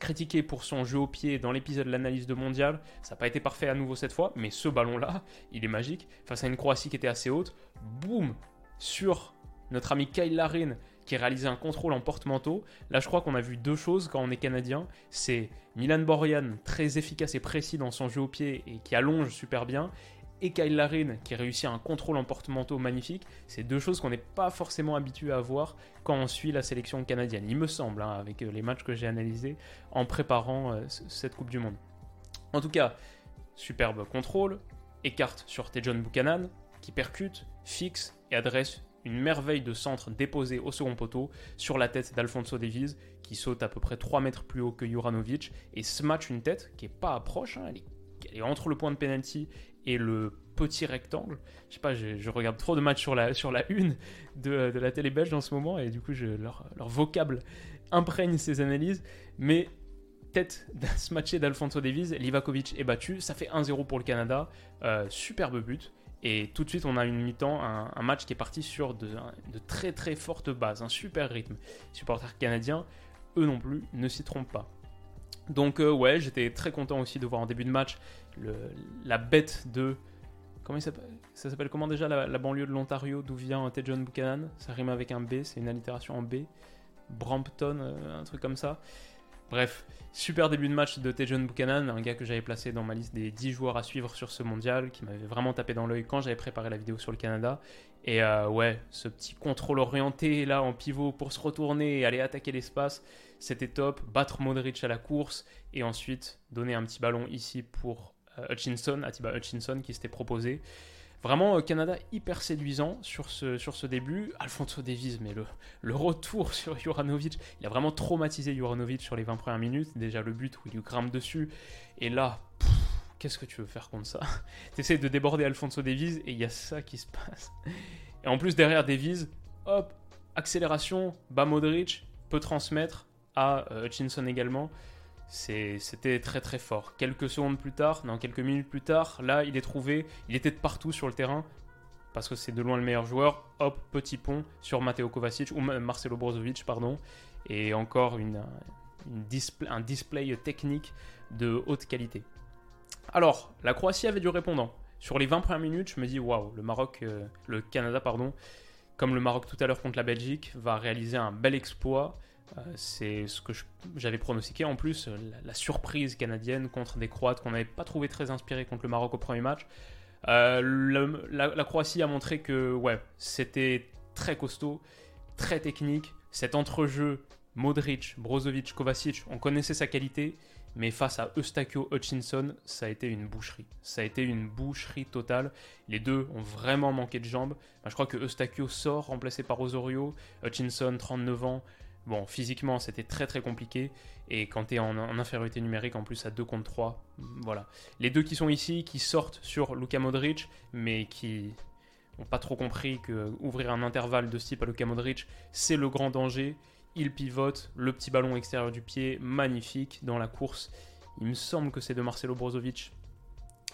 [0.00, 2.80] critiqué pour son jeu au pied dans l'épisode de l'analyse de mondial.
[3.02, 6.08] Ça n'a pas été parfait à nouveau cette fois, mais ce ballon-là, il est magique.
[6.24, 7.54] Face à une Croatie qui était assez haute,
[8.00, 8.34] boum
[8.78, 9.34] Sur
[9.70, 12.64] notre ami Kyle Larin, qui réalisait un contrôle en porte-manteau.
[12.90, 14.86] Là, je crois qu'on a vu deux choses quand on est canadien.
[15.10, 19.30] C'est Milan Borjan, très efficace et précis dans son jeu au pied et qui allonge
[19.30, 19.90] super bien
[20.44, 24.18] et Kyle Larin qui réussit un contrôle en porte-manteau magnifique, c'est deux choses qu'on n'est
[24.18, 28.12] pas forcément habitué à voir quand on suit la sélection canadienne, il me semble, hein,
[28.12, 29.56] avec euh, les matchs que j'ai analysés
[29.90, 31.76] en préparant euh, cette Coupe du Monde.
[32.52, 32.94] En tout cas,
[33.56, 34.60] superbe contrôle,
[35.02, 36.50] écarte sur Tejon Buchanan,
[36.82, 41.88] qui percute, fixe et adresse une merveille de centre déposé au second poteau sur la
[41.88, 45.82] tête d'Alfonso Davies, qui saute à peu près 3 mètres plus haut que Juranovic, et
[45.82, 49.48] smatch une tête qui est pas approche, hein, elle, est, entre le point de penalty
[49.86, 51.38] et le petit rectangle.
[51.68, 53.32] Je sais pas, je, regarde trop de matchs sur la,
[53.70, 53.96] une
[54.36, 57.40] de, la télé belge en ce moment et du coup, leur, vocable
[57.90, 59.02] imprègne ces analyses.
[59.38, 59.68] Mais
[60.32, 63.20] tête ce match d'Alfonso Davies, Livakovic est battu.
[63.20, 64.48] Ça fait 1-0 pour le Canada.
[64.82, 65.92] Euh, superbe but.
[66.24, 69.08] Et tout de suite, on a une mi-temps, un, match qui est parti sur de,
[69.66, 71.54] très très fortes bases, un super rythme.
[71.60, 72.86] Les supporters canadiens,
[73.36, 74.66] eux non plus, ne s'y trompent pas.
[75.50, 77.98] Donc euh, ouais, j'étais très content aussi de voir en début de match
[79.04, 79.96] la bête de...
[80.62, 84.48] Comment il s'appelle Ça s'appelle comment déjà la, banlieue de l'Ontario d'où vient Tejon Buchanan?
[84.56, 86.36] Ça rime avec un B, c'est une allitération en B.
[87.10, 88.80] Brampton, euh, un truc comme ça.
[89.54, 92.92] Bref, super début de match de Tejon Buchanan, un gars que j'avais placé dans ma
[92.92, 96.04] liste des 10 joueurs à suivre sur ce mondial, qui m'avait vraiment tapé dans l'œil
[96.04, 97.60] quand j'avais préparé la vidéo sur le Canada.
[98.04, 102.20] Et euh, ouais, ce petit contrôle orienté là en pivot pour se retourner et aller
[102.20, 103.04] attaquer l'espace,
[103.38, 104.00] c'était top.
[104.12, 109.04] Battre Modric à la course et ensuite donner un petit ballon ici pour euh, Hutchinson,
[109.04, 110.62] Atiba Hutchinson qui s'était proposé.
[111.24, 114.34] Vraiment, euh, Canada hyper séduisant sur ce, sur ce début.
[114.38, 119.38] Alfonso Davies, mais le, retour sur Juranovic, il a vraiment traumatisé Juranovic sur les 20
[119.38, 119.88] premières minutes.
[119.96, 121.48] Déjà le but où il lui grimpe dessus.
[121.96, 122.40] Et là,
[123.18, 124.20] qu'est-ce que tu veux faire contre ça?
[124.74, 127.50] Tu essaies de déborder Alfonso Davies et il y a ça qui se passe.
[128.22, 129.26] Et en plus, derrière Davies,
[129.64, 129.94] hop,
[130.36, 134.70] accélération, bas Modric, peut transmettre à euh, Hutchinson également.
[135.28, 136.96] C'était très très fort.
[136.96, 140.50] Quelques secondes plus tard, non, quelques minutes plus tard, là, il est trouvé, il était
[140.50, 141.44] de partout sur le terrain,
[142.12, 143.44] parce que c'est de loin le meilleur joueur.
[143.58, 146.98] Hop, petit pont sur Mateo Kovacic, ou Marcelo Brozovic, pardon,
[147.48, 148.42] et encore une,
[149.68, 150.92] un display technique
[151.32, 152.22] de haute qualité.
[153.12, 154.74] Alors, la Croatie avait du répondant.
[154.98, 158.32] Sur les 20 premières minutes, je me dis, waouh, le Maroc, euh, le Canada, pardon,
[158.96, 162.18] comme le Maroc tout à l'heure contre la Belgique, va réaliser un bel exploit.
[162.58, 163.52] Euh, c'est ce que
[163.96, 168.08] j'avais pronostiqué en plus, euh, la, surprise canadienne contre des Croates qu'on n'avait pas trouvé
[168.08, 169.66] très inspirés contre le Maroc au premier match.
[170.28, 174.80] Euh, la, Croatie a montré que ouais, c'était très costaud,
[175.36, 176.14] très technique.
[176.30, 177.24] Cet entrejeu
[177.56, 180.36] Modric, Brozovic, Kovacic, on connaissait sa qualité,
[180.76, 183.66] mais face à Eustachio Hutchinson, ça a été une boucherie.
[183.82, 185.52] Ça a été une boucherie totale.
[185.88, 187.54] Les deux ont vraiment manqué de jambes.
[187.84, 190.14] je crois que Eustachio sort remplacé par Osorio.
[190.42, 191.62] Hutchinson, 39 ans.
[192.06, 193.90] Bon, physiquement, c'était très très compliqué.
[194.28, 197.04] Et quand tu es en, infériorité numérique, en plus à 2 contre 3,
[197.42, 197.66] voilà.
[198.00, 201.54] Les deux qui sont ici, qui sortent sur Luka Modric, mais qui
[202.18, 205.76] n'ont pas trop compris que ouvrir un intervalle de ce type à Luka Modric, c'est
[205.76, 206.56] le grand danger
[206.96, 210.70] il pivote, le petit ballon extérieur du pied, magnifique dans la course.
[211.20, 212.92] Il me semble que c'est de Marcelo Brozovic,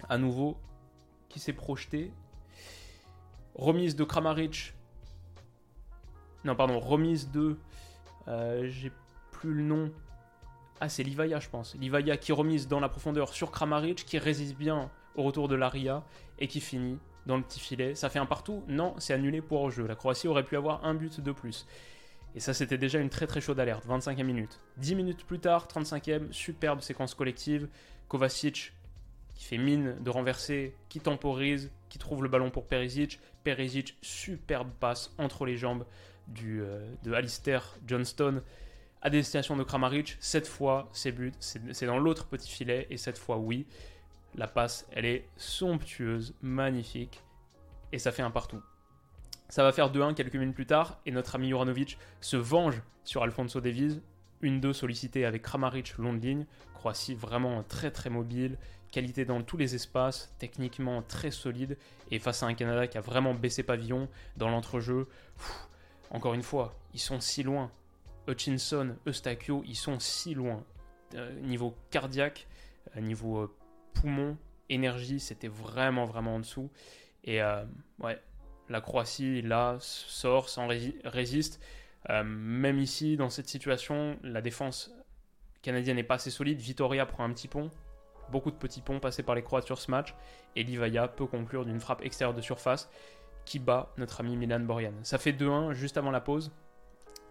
[0.09, 0.57] à nouveau,
[1.29, 2.13] qui s'est projeté.
[3.55, 4.75] Remise de Kramaric.
[6.45, 7.59] Non, pardon, remise de.
[8.29, 8.93] Euh, j'ai
[9.31, 9.91] plus le nom.
[10.81, 11.75] Ah, c'est Livaya, je pense.
[11.75, 16.05] Livaya qui remise dans la profondeur sur Kramaric, qui résiste bien au retour de l'Aria
[16.39, 17.95] et qui finit dans le petit filet.
[17.95, 19.87] Ça fait un partout Non, c'est annulé pour jeu.
[19.87, 21.67] La Croatie aurait pu avoir un but de plus.
[22.35, 24.61] Et ça, c'était déjà une très très chaude alerte, 25e minute.
[24.79, 27.69] 10 minutes plus tard, 35e, superbe séquence collective.
[28.09, 28.73] Kovacic
[29.35, 33.21] qui fait mine de renverser, qui temporise, qui trouve le ballon pour Perisic.
[33.43, 35.85] Perisic, superbe passe entre les jambes
[36.45, 38.43] euh, de Alistair Johnston
[39.03, 40.17] à destination de Kramaric.
[40.21, 42.87] Cette fois, c'est but, c'est dans l'autre petit filet.
[42.91, 43.67] Et cette fois, oui,
[44.35, 47.23] la passe, elle est somptueuse, magnifique.
[47.93, 48.63] Et ça fait un partout.
[49.49, 53.23] Ça va faire 2-1 quelques minutes plus tard, et notre ami Juranovic se venge sur
[53.23, 54.01] Alfonso Davies.
[54.43, 56.47] Une 2 sollicitée avec Kramaric long de ligne.
[56.75, 58.57] Croatie vraiment très très mobile,
[58.91, 61.77] qualité dans tous les espaces, techniquement très solide,
[62.11, 65.09] et face à un Canada qui a vraiment baissé pavillon dans l'entrejeu.
[66.11, 67.71] Encore une fois, ils sont si loin.
[68.27, 70.65] Hutchinson, Eustachio, ils sont si loin.
[71.15, 72.47] Euh, niveau cardiaque,
[72.97, 73.55] euh, niveau euh,
[73.95, 74.37] poumon,
[74.69, 76.71] énergie, c'était vraiment vraiment en dessous.
[77.25, 77.41] Et
[77.99, 78.19] ouais,
[78.71, 80.69] la Croatie, là, sort, sans
[81.05, 81.61] résiste.
[82.09, 84.91] Même ici, dans cette situation, la défense
[85.61, 86.61] canadienne n'est pas assez solide.
[86.61, 87.71] Vitoria prend un petit pont.
[88.31, 90.15] Beaucoup de petits ponts passés par les Croates sur ce match.
[90.57, 92.89] Et Livaya peut conclure d'une frappe extérieure de surface
[93.51, 94.93] qui bat notre ami Milan Borjan.
[95.03, 96.53] Ça fait 2-1 juste avant la pause.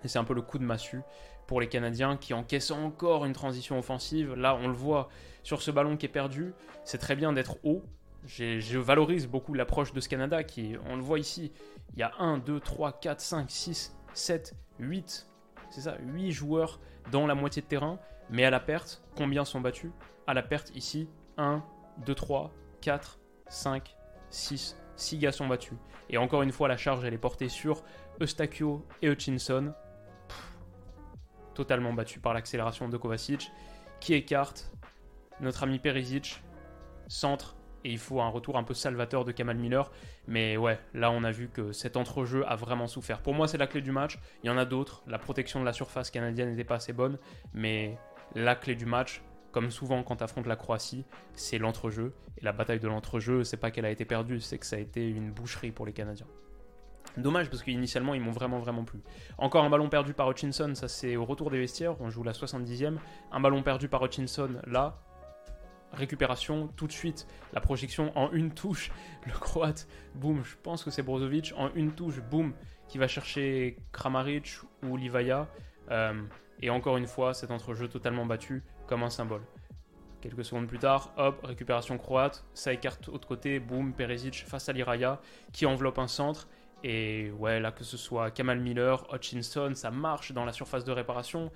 [0.04, 1.00] Et c'est un peu le coup de massue
[1.48, 4.34] pour les Canadiens qui encaissent encore une transition offensive.
[4.34, 5.08] Là, on le voit
[5.44, 6.54] sur ce ballon qui est perdu.
[6.84, 7.84] C'est très bien d'être haut,
[8.26, 11.54] je valorise beaucoup l'approche de ce Canada qui, on le voit ici,
[11.94, 15.30] il y a 1, 2, 3, 4, 5, 6, 7, 8,
[15.70, 16.82] c'est ça, 8 joueurs
[17.14, 17.98] dans la moitié de terrain,
[18.30, 19.92] mais à la perte, combien sont battus?
[20.28, 21.64] À la perte ici, 1,
[22.06, 22.52] 2, 3,
[22.82, 23.96] 4, 5,
[24.32, 25.78] 6, 6 gars sont battus.
[26.10, 27.84] Et encore une fois, la charge elle est portée sur
[28.20, 29.74] Eustachio et Hutchinson,
[31.54, 33.52] totalement battu par l'accélération de Kovacic,
[34.00, 34.72] qui écarte
[35.42, 36.42] notre ami Perisic,
[37.08, 39.90] centre et il faut un retour un peu salvateur de Kamal Miller.
[40.28, 43.22] Mais ouais, là on a vu que cet entrejeu a vraiment souffert.
[43.22, 44.20] Pour moi, c'est la clé du match.
[44.44, 45.04] Il y en a d'autres.
[45.08, 47.18] La protection de la surface canadienne n'était pas assez bonne.
[47.54, 47.98] Mais
[48.36, 52.14] la clé du match, comme souvent quand tu affrontes la Croatie, c'est l'entrejeu.
[52.38, 54.80] Et la bataille de l'entrejeu, c'est pas qu'elle a été perdue, c'est que ça a
[54.80, 56.28] été une boucherie pour les Canadiens.
[57.18, 59.02] Dommage parce qu'initialement ils m'ont vraiment vraiment plu.
[59.38, 62.34] Encore un ballon perdu par Hutchinson, ça c'est au retour des vestiaires, on joue la
[62.34, 62.98] 70e.
[63.32, 65.00] Un ballon perdu par Hutchinson là,
[65.92, 67.28] récupération tout de suite.
[67.54, 68.92] La projection en une touche,
[69.26, 72.54] le croate, boum, je pense que c'est Brozovic, en une touche, boum,
[72.88, 75.48] qui va chercher Kramaric ou Livaya.
[75.92, 76.22] Euh,
[76.62, 79.44] et encore une fois, cet entrejeu totalement battu comme un symbole.
[80.20, 84.74] Quelques secondes plus tard, hop, récupération croate, ça écarte autre côté, boum, Peresic face à
[84.74, 85.22] Liraya,
[85.54, 86.48] qui enveloppe un centre.
[86.84, 90.92] Et ouais, là que ce soit Kamal Miller, Hutchinson, ça marche dans la surface de
[90.92, 91.52] réparation.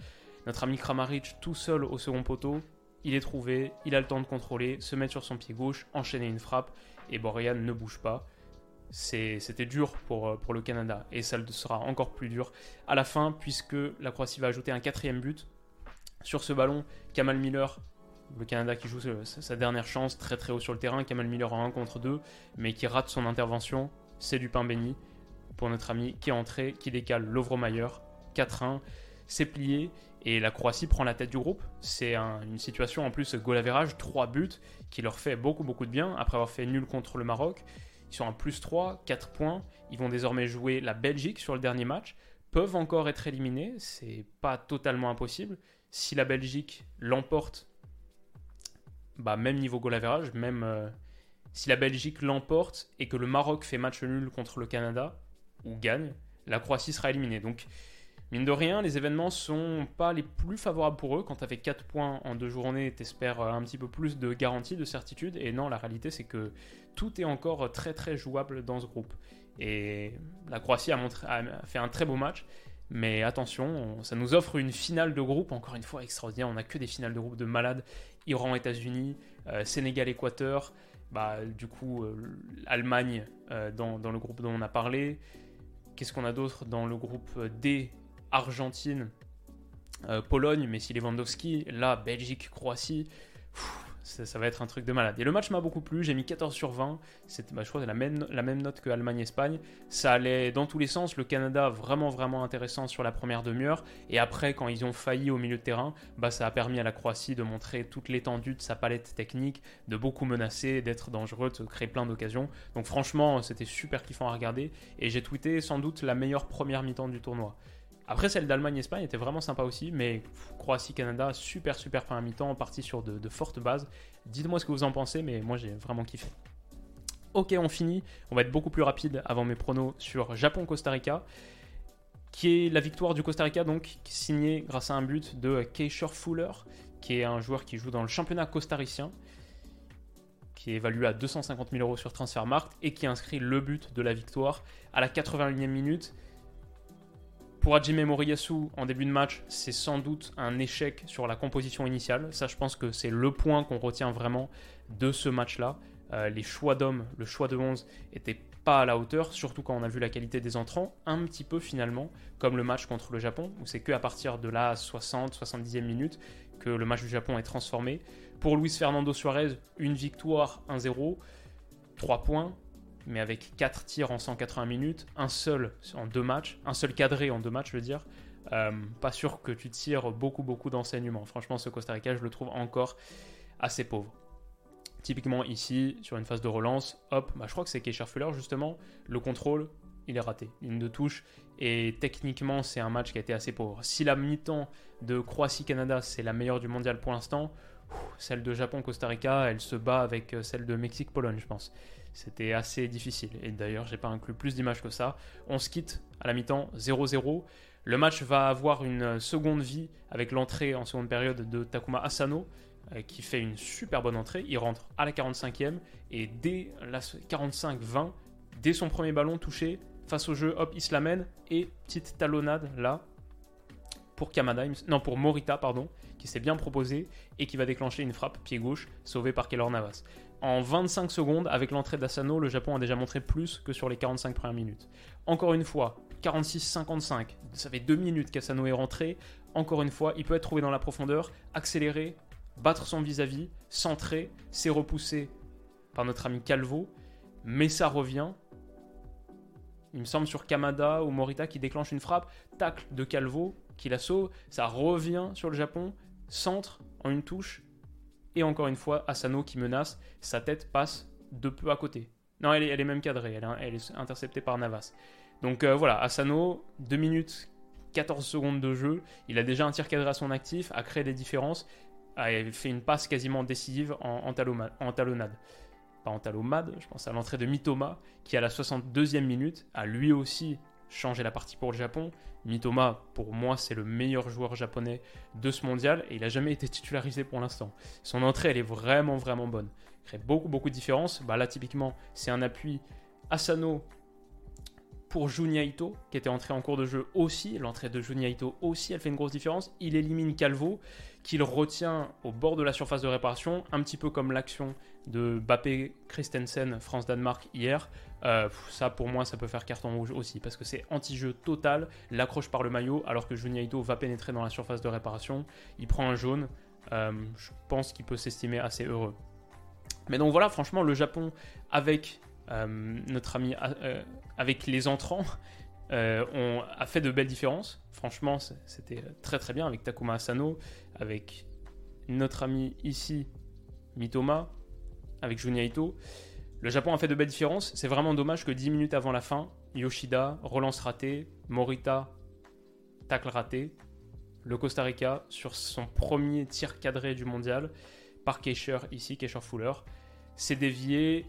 [0.45, 2.59] Notre ami Kramaric tout seul au second poteau,
[3.03, 5.87] il est trouvé, il a le temps de contrôler, se mettre sur son pied gauche,
[5.93, 6.71] enchaîner une frappe,
[7.09, 8.27] et Borian ne bouge pas.
[8.91, 12.51] C'était dur pour, euh, pour le Canada, et ça le sera encore plus dur
[12.87, 15.47] à la fin, puisque la Croatie va ajouter un quatrième but.
[16.23, 17.79] Sur ce ballon, Kamal Miller,
[18.39, 21.51] le Canada qui joue sa dernière chance, très très haut sur le terrain, Kamal Miller
[21.53, 22.19] en 1 contre 2,
[22.57, 24.95] mais qui rate son intervention, c'est du pain béni
[25.57, 27.87] pour notre ami qui est entré, qui décale Lovromayer,
[28.35, 28.79] 4-1,
[29.27, 29.91] c'est plié,
[30.25, 31.61] et la Croatie prend la tête du groupe.
[31.81, 34.49] C'est une situation en plus goal average, 3 buts,
[34.89, 37.63] qui leur fait beaucoup beaucoup de bien après avoir fait nul contre le Maroc.
[38.09, 39.63] Ils sont à plus 3, 4 points.
[39.91, 42.15] Ils vont désormais jouer la Belgique sur le dernier match.
[42.51, 45.57] Peuvent encore être éliminés, c'est pas totalement impossible.
[45.93, 47.67] Si la Belgique l'emporte,
[49.19, 50.89] bah même niveau goal average, même euh,
[51.51, 55.19] si la Belgique l'emporte et que le Maroc fait match nul contre le Canada
[55.65, 56.11] ou gagne,
[56.47, 57.39] la Croatie sera éliminée.
[57.39, 57.67] Donc
[58.31, 61.21] Mine de rien, les événements sont pas les plus favorables pour eux.
[61.21, 64.75] Quand tu avais 4 points en deux journées, t'espères un petit peu plus de garantie,
[64.75, 65.37] de certitude.
[65.37, 66.51] Et non, la réalité, c'est que
[66.95, 69.13] tout est encore très très jouable dans ce groupe.
[69.59, 70.13] Et
[70.49, 72.43] la Croatie a, a fait un très beau match,
[72.89, 76.47] Mais attention, ça nous offre une finale de groupe, encore une fois extraordinaire.
[76.47, 77.83] On n'a que des finales de groupe de malades.
[78.27, 79.17] Iran, États-Unis,
[79.47, 80.73] euh, Sénégal, Équateur.
[81.11, 82.15] Bah, du coup, euh,
[82.65, 85.19] Allemagne euh, dans, dans, le groupe dont on a parlé.
[85.95, 87.91] Qu'est-ce qu'on a d'autre dans le groupe D?
[88.31, 89.11] Argentine,
[90.27, 91.65] Pologne, Messi Lewandowski.
[91.69, 93.07] Là, Belgique, Croatie
[94.03, 95.19] ça, va être un truc de malade.
[95.19, 97.85] Et le match m'a beaucoup plu, j'ai mis 14 sur 20, c'était, bah, je crois
[97.85, 99.59] la même, note que Allemagne-Espagne.
[99.89, 103.83] Ça allait dans tous les sens, le Canada vraiment vraiment intéressant sur la première demi-heure,
[104.09, 106.83] et après quand ils ont failli au milieu de terrain, bah, ça a permis à
[106.83, 111.49] la Croatie de montrer toute l'étendue de sa palette technique, de beaucoup menacer, d'être dangereux,
[111.49, 112.49] de créer plein d'occasions.
[112.75, 116.83] Donc franchement, c'était super kiffant à regarder, et j'ai tweeté sans doute la meilleure première
[116.83, 117.55] mi-temps du tournoi.
[118.07, 120.23] Après, celle d'Allemagne-Espagne était vraiment sympa aussi, mais
[120.59, 123.87] Croatie-Canada, super super fin à mi-temps, parti sur de, fortes bases.
[124.25, 126.27] Dites-moi ce que vous en pensez, mais moi j'ai vraiment kiffé.
[127.33, 128.03] Ok, on finit.
[128.29, 131.23] On va être beaucoup plus rapide avant mes pronos sur Japon-Costa Rica,
[132.31, 136.07] qui est la victoire du Costa Rica, donc signée grâce à un but de Keisher
[136.09, 136.51] Fuller,
[137.01, 139.11] qui est un joueur qui joue dans le championnat costaricien,
[140.55, 144.01] qui est évalué à 250 000 euros sur Transfermarkt et qui inscrit le but de
[144.01, 144.63] la victoire
[144.93, 146.13] à la 81e minute.
[147.63, 151.87] Pour Hajime Moriyasu, en début de match, c'est sans doute un échec sur la composition
[151.87, 152.27] initiale.
[152.31, 154.49] Ça, je pense que c'est le point qu'on retient vraiment
[154.99, 155.77] de ce match-là.
[156.11, 159.77] Euh, les choix d'hommes, le choix de 11 n'étaient pas à la hauteur, surtout quand
[159.77, 163.13] on a vu la qualité des entrants, un petit peu finalement, comme le match contre
[163.13, 166.19] le Japon, où c'est qu'à partir de la 60-70e minute
[166.59, 168.01] que le match du Japon est transformé.
[168.41, 171.15] Pour Luis Fernando Suarez, une victoire 1-0,
[171.95, 172.53] 3 points,
[173.07, 177.31] mais avec 4 tirs en 180 minutes, un seul en deux matchs, un seul cadré
[177.31, 178.05] en deux matchs, je veux dire.
[178.51, 181.25] Euh, pas sûr que tu tires beaucoup, beaucoup d'enseignements.
[181.25, 182.97] Franchement, ce Costa Rica, je le trouve encore
[183.59, 184.13] assez pauvre.
[185.01, 188.31] Typiquement ici, sur une phase de relance, hop, bah, je crois que c'est Keisha Fuller
[188.33, 189.69] justement, le contrôle,
[190.07, 190.49] il est raté.
[190.61, 191.23] Ligne de touche,
[191.59, 193.79] et techniquement, c'est un match qui a été assez pauvre.
[193.83, 194.69] Si la mi-temps
[195.01, 197.51] de Croatie-Canada, c'est la meilleure du mondial pour l'instant,
[198.17, 201.73] celle de Japon-Costa Rica, elle se bat avec euh, celle de Mexique-Pologne, je pense.
[202.13, 203.31] C'était assez difficile.
[203.41, 205.17] Et d'ailleurs, j'ai pas inclus plus d'images que ça.
[205.47, 207.43] On se quitte à la mi-temps 0-0.
[207.85, 212.47] Le match va avoir une seconde vie avec l'entrée en seconde période de Takuma Asano,
[212.95, 214.45] euh, qui fait une super bonne entrée.
[214.47, 215.79] Il rentre à la 45e
[216.11, 218.11] et dès la 45-20,
[218.61, 222.69] dès son premier ballon touché, face au jeu, hop, il se l'amène et petite talonnade
[222.77, 223.01] là
[224.15, 227.07] pour Kamada, non pour Morita pardon, qui s'est bien proposé
[227.39, 230.03] et qui va déclencher une frappe pied gauche sauvée par Keller Navas
[230.43, 233.95] en 25 secondes, avec l'entrée d'Asano, le Japon a déjà montré plus que sur les
[233.95, 234.89] 45 premières minutes.
[235.25, 239.17] Encore une fois, 46-55, ça fait 2 minutes qu'Asano est rentré.
[239.55, 242.17] Encore une fois, il peut être trouvé dans la profondeur, accélérer,
[242.57, 245.29] battre son vis-à-vis, centrer, c'est repoussé
[245.95, 246.89] par notre ami Calvo,
[247.45, 248.33] mais ça revient.
[249.93, 253.87] Il me semble sur Kamada ou Morita qui déclenche une frappe, tacle de Calvo qui
[253.87, 255.93] la sauve, ça revient sur le Japon,
[256.27, 257.63] centre en une touche,
[258.35, 262.09] et encore une fois, Asano qui menace, sa tête passe de peu à côté.
[262.41, 264.93] Non, elle est, même cadrée, elle, est interceptée par Navas.
[265.41, 267.49] Donc euh, voilà, Asano, 2 minutes
[267.93, 271.03] 14 secondes de jeu, il a déjà un tir cadré à son actif, a créé
[271.03, 271.67] des différences,
[272.15, 275.31] a fait une passe quasiment décisive en, talonnade.
[276.03, 279.85] Pas en talonnade, je pense à l'entrée de Mitoma, qui à la 62e minute a
[279.85, 280.57] lui aussi
[280.93, 282.11] changer la partie pour le Japon.
[282.45, 285.01] Mitoma, pour moi, c'est le meilleur joueur japonais
[285.35, 287.73] de ce mondial et il n'a jamais été titularisé pour l'instant.
[288.03, 289.69] Son entrée, elle est vraiment, vraiment bonne.
[290.03, 291.23] Il crée beaucoup, beaucoup de différences.
[291.23, 292.79] Bah, là, typiquement, c'est un appui
[293.29, 293.83] Asano
[295.13, 297.59] pour Junya Ito, qui était entré en cours de jeu aussi.
[297.59, 299.71] L'entrée de Junya Ito aussi, elle fait une grosse différence.
[299.79, 300.79] Il élimine Calvo,
[301.21, 304.73] qu'il retient au bord de la surface de réparation, un petit peu comme l'action
[305.05, 307.91] de Bappé Christensen France-Danemark hier.
[308.25, 311.87] Euh, ça, pour moi, ça peut faire carton rouge aussi, parce que c'est anti-jeu total,
[312.11, 315.45] l'accroche par le maillot, alors que Juniaito va pénétrer dans la surface de réparation.
[315.79, 316.47] Il prend un jaune.
[316.91, 319.15] Euh, je pense qu'il peut s'estimer assez heureux.
[320.09, 321.31] Mais donc voilà, franchement, le Japon,
[321.71, 322.19] avec
[322.51, 322.65] euh,
[323.07, 323.55] notre ami,
[324.37, 325.25] avec les entrants,
[325.91, 327.81] on a fait de belles différences.
[327.91, 330.57] Franchement, c'était très très bien avec Takuma Asano,
[330.95, 331.45] avec
[332.07, 333.27] notre ami ici,
[333.95, 334.49] Mitoma,
[335.21, 335.95] avec Juniaito.
[336.63, 337.73] Le Japon a fait de belles différences.
[337.75, 342.09] C'est vraiment dommage que 10 minutes avant la fin, Yoshida, relance ratée, Morita,
[343.09, 343.75] tacle raté.
[344.45, 347.69] Le Costa Rica, sur son premier tir cadré du mondial,
[348.23, 349.73] par Keisher ici, Keisher Fuller,
[350.37, 351.25] s'est dévié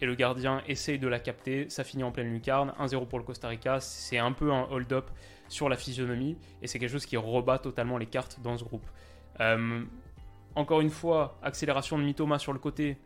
[0.00, 1.68] et le gardien essaye de la capter.
[1.68, 2.72] Ça finit en pleine lucarne.
[2.80, 3.80] 1-0 pour le Costa Rica.
[3.80, 5.10] C'est un peu un hold-up
[5.48, 8.86] sur la physionomie et c'est quelque chose qui rebat totalement les cartes dans ce groupe.
[9.40, 9.84] Euh,
[10.54, 12.96] encore une fois, accélération de Mitoma sur le côté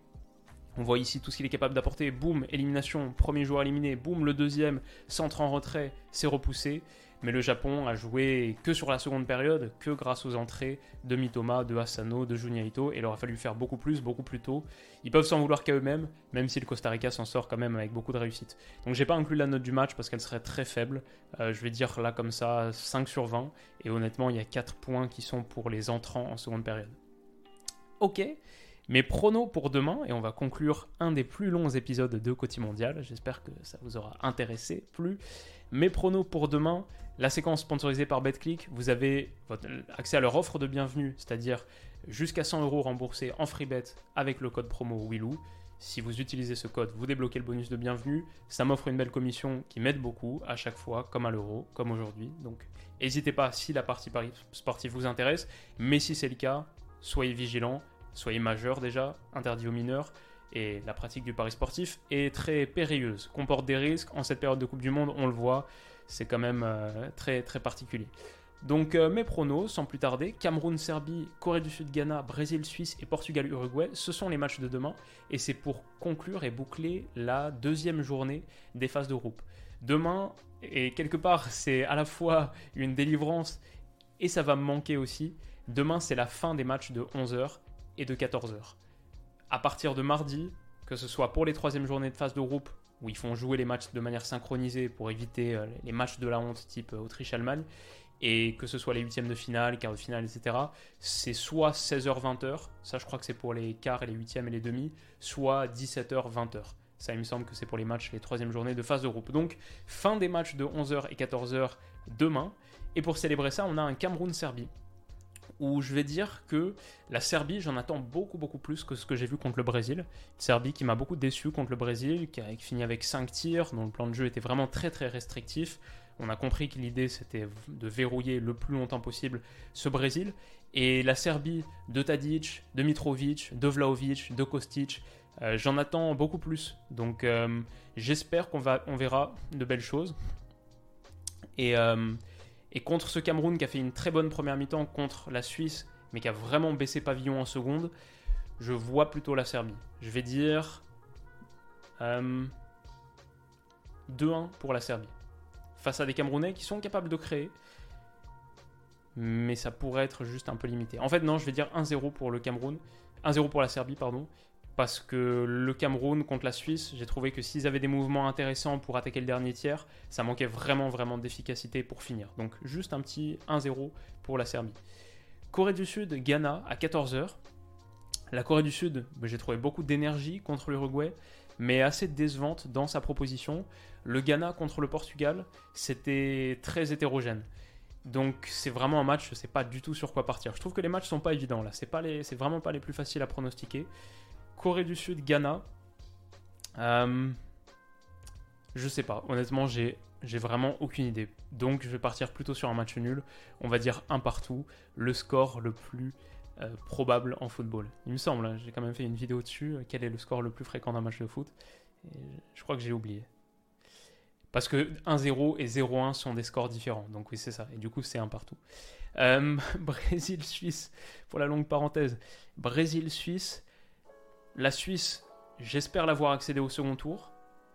[0.77, 2.11] On voit ici tout ce qu'il est capable d'apporter.
[2.11, 3.97] Boum, élimination, premier joueur éliminé.
[3.97, 6.83] Boum, le deuxième, centre en retrait, c'est repoussé.
[7.25, 11.17] Mais le Japon a joué que sur la seconde période, que grâce aux entrées de
[11.17, 14.41] Mitoma, de Asano, de Juniaito, et il leur a fallu faire beaucoup plus, beaucoup plus
[14.41, 14.63] tôt.
[15.05, 17.77] Ils peuvent s'en vouloir qu'à eux-mêmes, même si le Costa Rica s'en sort quand même
[17.77, 18.59] avec beaucoup de réussite.
[18.85, 21.03] Donc j'ai pas inclus la note du match parce qu'elle serait très faible.
[21.41, 23.51] Euh, je vais dire là comme ça 5 sur 20,
[23.85, 26.91] et honnêtement il y a 4 points qui sont pour les entrants en seconde période.
[28.01, 28.21] Ok,
[28.89, 32.61] mes pronos pour demain, et on va conclure un des plus longs épisodes de Côté
[32.61, 35.19] Mondial, j'espère que ça vous aura intéressé plus.
[35.71, 36.85] Mes pronos pour demain,
[37.19, 39.35] la séquence sponsorisée par BetClick, vous avez
[39.97, 41.65] accès à leur offre de bienvenue, c'est-à-dire
[42.09, 43.85] jusqu'à 100 euros remboursés en free bet
[44.17, 45.39] avec le code promo Willou.
[45.79, 48.25] Si vous utilisez ce code, vous débloquez le bonus de bienvenue.
[48.49, 51.91] Ça m'offre une belle commission qui m'aide beaucoup à chaque fois, comme à l'euro, comme
[51.91, 52.31] aujourd'hui.
[52.43, 52.67] Donc
[53.01, 54.11] n'hésitez pas si la partie
[54.53, 55.49] sportive vous intéresse.
[55.79, 56.67] Mais si c'est le cas,
[57.01, 57.83] soyez vigilants
[58.15, 60.13] soyez majeur déjà, interdit aux mineurs,
[60.53, 64.15] et la pratique du pari sportif est très périlleuse, comporte des risques.
[64.15, 65.67] En cette période de Coupe du Monde, on le voit,
[66.07, 68.07] c'est quand même euh, très très particulier.
[68.63, 72.97] Donc euh, mes pronos, sans plus tarder, Cameroun, Serbie, Corée du Sud, Ghana, Brésil, Suisse
[73.01, 74.95] et Portugal, Uruguay, ce sont les matchs de demain,
[75.31, 78.43] et c'est pour conclure et boucler la deuxième journée
[78.75, 79.43] des phases de groupe.
[79.83, 83.61] Demain, et quelque part, c'est à la fois une délivrance,
[84.19, 85.35] et ça va me manquer aussi,
[85.69, 87.59] demain c'est la fin des matchs de 11h,
[87.99, 88.75] et de 14h.
[89.51, 90.51] À partir de mardi,
[90.87, 92.69] que ce soit pour les troisièmes journées de phase de groupe,
[93.03, 96.29] où ils font jouer les matchs de manière synchronisée pour éviter euh, les matchs de
[96.29, 97.63] la honte type euh, Autriche-Allemagne,
[98.21, 100.57] et que ce soit les huitièmes de finale, quarts de finale, etc.,
[100.99, 104.51] c'est soit 16h-20h, ça je crois que c'est pour les quarts et les huitièmes et
[104.51, 106.63] les demi, soit 17h-20h.
[106.97, 109.09] Ça, il me semble que c'est pour les matchs, les troisièmes journées de phase de
[109.09, 109.31] groupe.
[109.31, 111.73] Donc, fin des matchs de 11h et 14h
[112.19, 112.53] demain.
[112.97, 114.69] Et pour célébrer ça, on a un Cameroun-Serbie
[115.61, 116.75] où je vais dire que
[117.11, 120.05] la Serbie, j'en attends beaucoup beaucoup plus que ce que j'ai vu contre le Brésil.
[120.39, 123.85] Serbie qui m'a beaucoup déçu contre le Brésil, qui a fini avec 5 tirs, dont
[123.85, 125.79] le plan de jeu était vraiment très très restrictif.
[126.21, 129.41] On a compris que l'idée c'était de verrouiller le plus longtemps possible
[129.73, 130.33] ce Brésil.
[130.73, 135.03] Et la Serbie de Tadic, de Mitrovic, de Vlaovic, de Kostic,
[135.43, 136.77] euh, j'en attends beaucoup plus.
[136.91, 137.61] Donc euh,
[137.97, 140.15] j'espère qu'on on verra de belles choses.
[141.59, 142.13] Et euh,
[142.75, 145.87] et contre ce Cameroun qui a fait une très bonne première mi-temps contre la Suisse,
[146.13, 147.91] mais qui a vraiment baissé pavillon en seconde,
[148.61, 149.75] je vois plutôt la Serbie.
[150.01, 150.83] Je vais dire
[152.01, 152.47] 2-1 euh,
[154.59, 155.09] pour la Serbie.
[155.77, 157.51] Face à des Camerounais qui sont capables de créer,
[159.17, 160.99] mais ça pourrait être juste un peu limité.
[160.99, 162.79] En fait, non, je vais dire 1-0 pour le Cameroun,
[163.25, 164.27] 1-0 pour la Serbie, pardon,
[164.77, 168.79] parce que le Cameroun contre la Suisse, j'ai trouvé que s'ils avaient des mouvements intéressants
[168.79, 172.29] pour attaquer le dernier tiers, ça manquait vraiment vraiment d'efficacité pour finir.
[172.39, 173.91] Donc juste un petit 1-0
[174.23, 174.73] pour la Serbie.
[175.53, 177.29] Corée du Sud, Ghana à 14h.
[178.33, 181.15] La Corée du Sud, bah, j'ai trouvé beaucoup d'énergie contre l'Uruguay,
[181.61, 183.65] mais assez décevante dans sa proposition.
[184.03, 187.45] Le Ghana contre le Portugal, c'était très hétérogène.
[188.05, 190.55] Donc c'est vraiment un match, je sais pas du tout sur quoi partir.
[190.55, 192.81] Je trouve que les matchs sont pas évidents là, c'est pas c'est vraiment pas les
[192.81, 193.87] plus faciles à pronostiquer.
[194.57, 195.63] Corée du Sud, Ghana.
[196.79, 197.31] Euh,
[198.75, 199.25] je sais pas.
[199.29, 201.29] Honnêtement, j'ai j'ai vraiment aucune idée.
[201.53, 203.23] Donc je vais partir plutôt sur un match nul.
[203.61, 204.65] On va dire un partout.
[204.97, 206.15] Le score le plus
[206.61, 207.87] euh, probable en football.
[208.07, 209.77] Il me semble, hein, j'ai quand même fait une vidéo dessus.
[209.89, 211.49] Quel est le score le plus fréquent d'un match de foot?
[212.55, 213.23] Je crois que j'ai oublié.
[214.55, 217.09] Parce que 1-0 et 0-1 sont des scores différents.
[217.11, 217.67] Donc oui, c'est ça.
[217.75, 218.57] Et du coup, c'est un partout.
[219.17, 220.93] Euh, Brésil-Suisse,
[221.29, 222.19] pour la longue parenthèse.
[222.57, 223.65] Brésil-Suisse,
[224.57, 225.25] la Suisse,
[225.59, 227.33] j'espère l'avoir accédé au second tour.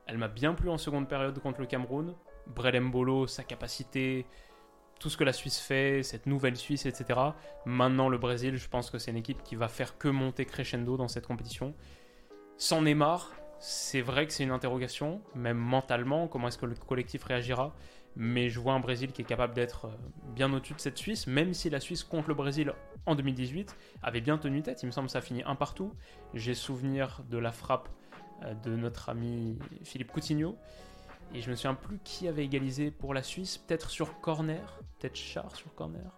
[0.08, 2.16] Elle m'a bien plu en seconde période contre le Cameroun.
[2.48, 4.26] Brelembolo, sa capacité,
[5.00, 7.20] tout ce que la Suisse fait, cette nouvelle Suisse, etc.
[7.66, 10.98] Maintenant, le Brésil, je pense que c'est une équipe qui va faire que monter crescendo
[10.98, 11.76] dans cette compétition.
[12.58, 17.24] Sans Neymar, c'est vrai que c'est une interrogation, même mentalement, comment est-ce que le collectif
[17.26, 17.76] réagira?
[18.16, 19.98] Mais je vois un Brésil qui est capable d'être euh,
[20.36, 22.74] bien au-dessus de cette Suisse, même si la Suisse contre le Brésil
[23.06, 24.84] en 2018 avait bien tenu tête.
[24.84, 25.94] Il me semble que ça a fini un partout.
[26.34, 27.90] J'ai souvenir de la frappe
[28.44, 30.58] euh, de notre ami Philippe Coutinho.
[31.34, 35.16] Et je me souviens plus qui avait égalisé pour la Suisse, peut-être sur corner, peut-être
[35.16, 36.18] Char sur corner.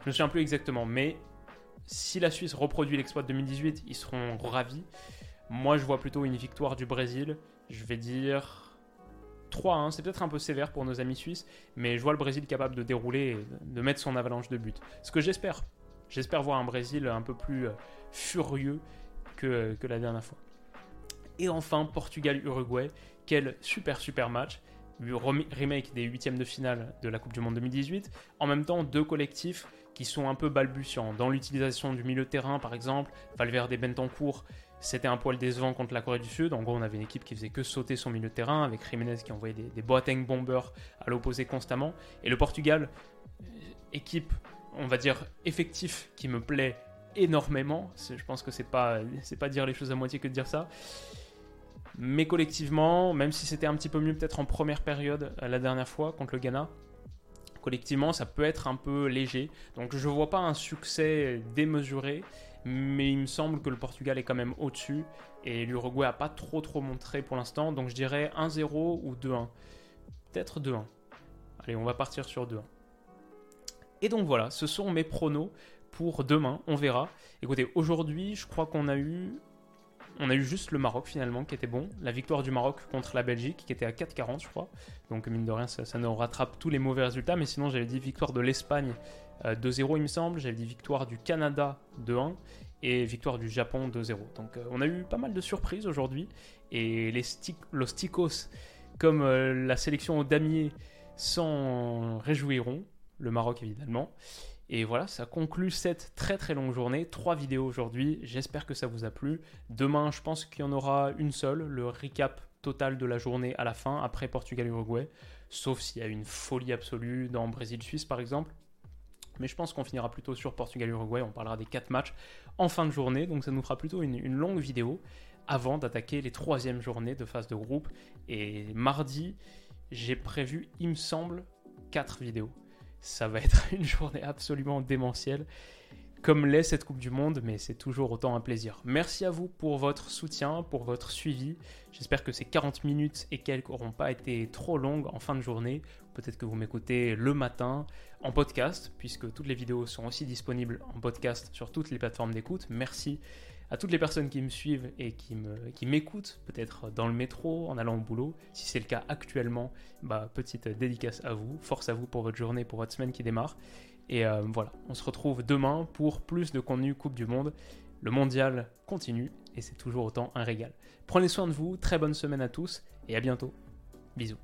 [0.00, 1.16] Je me souviens plus exactement, mais
[1.86, 4.84] si la Suisse reproduit l'exploit de 2018, ils seront ravis.
[5.48, 7.38] Moi, je vois plutôt une victoire du Brésil.
[7.70, 8.67] Je vais dire
[9.50, 11.46] 3 hein, c'est peut-être un peu sévère pour nos amis suisses,
[11.76, 14.74] mais je vois le Brésil capable de dérouler et de mettre son avalanche de buts.
[15.02, 15.64] Ce que j'espère.
[16.08, 17.72] J'espère voir un Brésil un peu plus euh,
[18.12, 18.80] furieux
[19.36, 20.38] que, que la dernière fois.
[21.38, 22.90] Et enfin, Portugal-Uruguay.
[23.26, 24.60] Quel super super match.
[25.00, 28.10] Remake des huitièmes de finale de la Coupe du Monde 2018.
[28.40, 31.12] En même temps, deux collectifs qui sont un peu balbutiants.
[31.12, 34.44] Dans l'utilisation du milieu terrain, par exemple, Valverde Bentancourt
[34.80, 36.52] C'était un poil décevant contre la Corée du Sud.
[36.52, 38.88] En gros, on avait une équipe qui faisait que sauter son milieu de terrain, avec
[38.88, 41.94] Jiménez qui envoyait des, des Boateng bombers à l'opposé constamment.
[42.22, 42.88] Et le Portugal,
[43.40, 43.44] euh,
[43.92, 44.32] équipe,
[44.76, 46.76] on va dire, effectif qui me plaît
[47.16, 47.90] énormément.
[47.96, 50.46] Je pense que c'est pas, c'est pas dire les choses à moitié que de dire
[50.46, 50.68] ça.
[51.96, 55.58] Mais collectivement, même si c'était un petit peu mieux peut-être en première période euh, la
[55.58, 56.68] dernière fois contre le Ghana,
[57.60, 59.50] collectivement ça peut être un peu léger.
[59.74, 62.22] Donc je vois pas un succès démesuré,
[62.64, 65.04] mais il me semble que le Portugal est quand même au-dessus
[65.44, 67.72] et l'Uruguay a pas trop trop montré pour l'instant.
[67.72, 69.48] Donc je dirais 1-0 ou 2-1.
[70.32, 70.84] Peut-être 2-1.
[71.60, 72.60] Allez, on va partir sur 2-1.
[74.02, 75.50] Et donc voilà, ce sont mes pronos
[75.90, 77.08] pour demain, on verra.
[77.42, 79.32] Écoutez, aujourd'hui, je crois qu'on a eu
[80.20, 81.88] on a eu juste le Maroc finalement qui était bon.
[82.02, 84.68] La victoire du Maroc contre la Belgique qui était à 4,40 je crois.
[85.10, 87.36] Donc mine de rien ça, nous rattrape tous les mauvais résultats.
[87.36, 88.94] Mais sinon j'avais dit victoire de l'Espagne
[89.44, 90.40] 2-0 euh, il me semble.
[90.40, 92.34] J'avais dit victoire du Canada 2-1
[92.82, 94.16] et victoire du Japon 2-0.
[94.36, 96.28] Donc euh, on a eu pas mal de surprises aujourd'hui.
[96.70, 97.22] Et les
[97.72, 98.48] los Ticos
[98.98, 100.72] comme euh, la sélection au damier
[101.16, 102.84] s'en réjouiront.
[103.18, 104.12] Le Maroc évidemment.
[104.70, 107.06] Et voilà, ça conclut cette très très longue journée.
[107.06, 108.20] Trois vidéos aujourd'hui.
[108.22, 109.40] J'espère que ça vous a plu.
[109.70, 113.54] Demain, je pense qu'il y en aura une seule, le recap total de la journée
[113.56, 115.08] à la fin, après Portugal-Uruguay.
[115.48, 118.54] Sauf s'il y a une folie absolue dans Brésil-Suisse par exemple.
[119.40, 121.22] Mais je pense qu'on finira plutôt sur Portugal-Uruguay.
[121.22, 122.14] On parlera des quatre matchs
[122.58, 123.26] en fin de journée.
[123.26, 125.00] Donc ça nous fera plutôt une, longue vidéo
[125.46, 127.88] avant d'attaquer les troisièmes journées de phase de groupe.
[128.28, 129.36] Et mardi,
[129.90, 131.44] j'ai prévu, il me semble,
[131.90, 132.50] quatre vidéos
[133.00, 135.46] ça va être une journée absolument démentielle,
[136.22, 138.80] comme l'est cette Coupe du Monde, mais c'est toujours autant un plaisir.
[138.84, 141.56] Merci à vous pour votre soutien, pour votre suivi.
[141.92, 145.40] J'espère que ces 40 minutes et quelques n'auront pas été trop longues en fin de
[145.40, 145.82] journée.
[146.14, 147.86] Peut-être que vous m'écoutez le matin
[148.22, 152.34] en podcast, puisque toutes les vidéos sont aussi disponibles en podcast sur toutes les plateformes
[152.34, 152.66] d'écoute.
[152.68, 153.20] Merci
[153.70, 157.76] à toutes les personnes qui me suivent et qui, m'écoutent, peut-être dans le métro, en
[157.76, 158.34] allant au boulot.
[158.52, 161.58] Si c'est le cas actuellement, bah, petite dédicace à vous.
[161.60, 163.56] Force à vous pour votre journée, pour votre semaine qui démarre.
[164.08, 167.52] Et euh, voilà, on se retrouve demain pour plus de contenu Coupe du Monde.
[168.00, 170.72] Le mondial continue et c'est toujours autant un régal.
[171.06, 173.52] Prenez soin de vous, très bonne semaine à tous et à bientôt.
[174.16, 174.38] Bisous.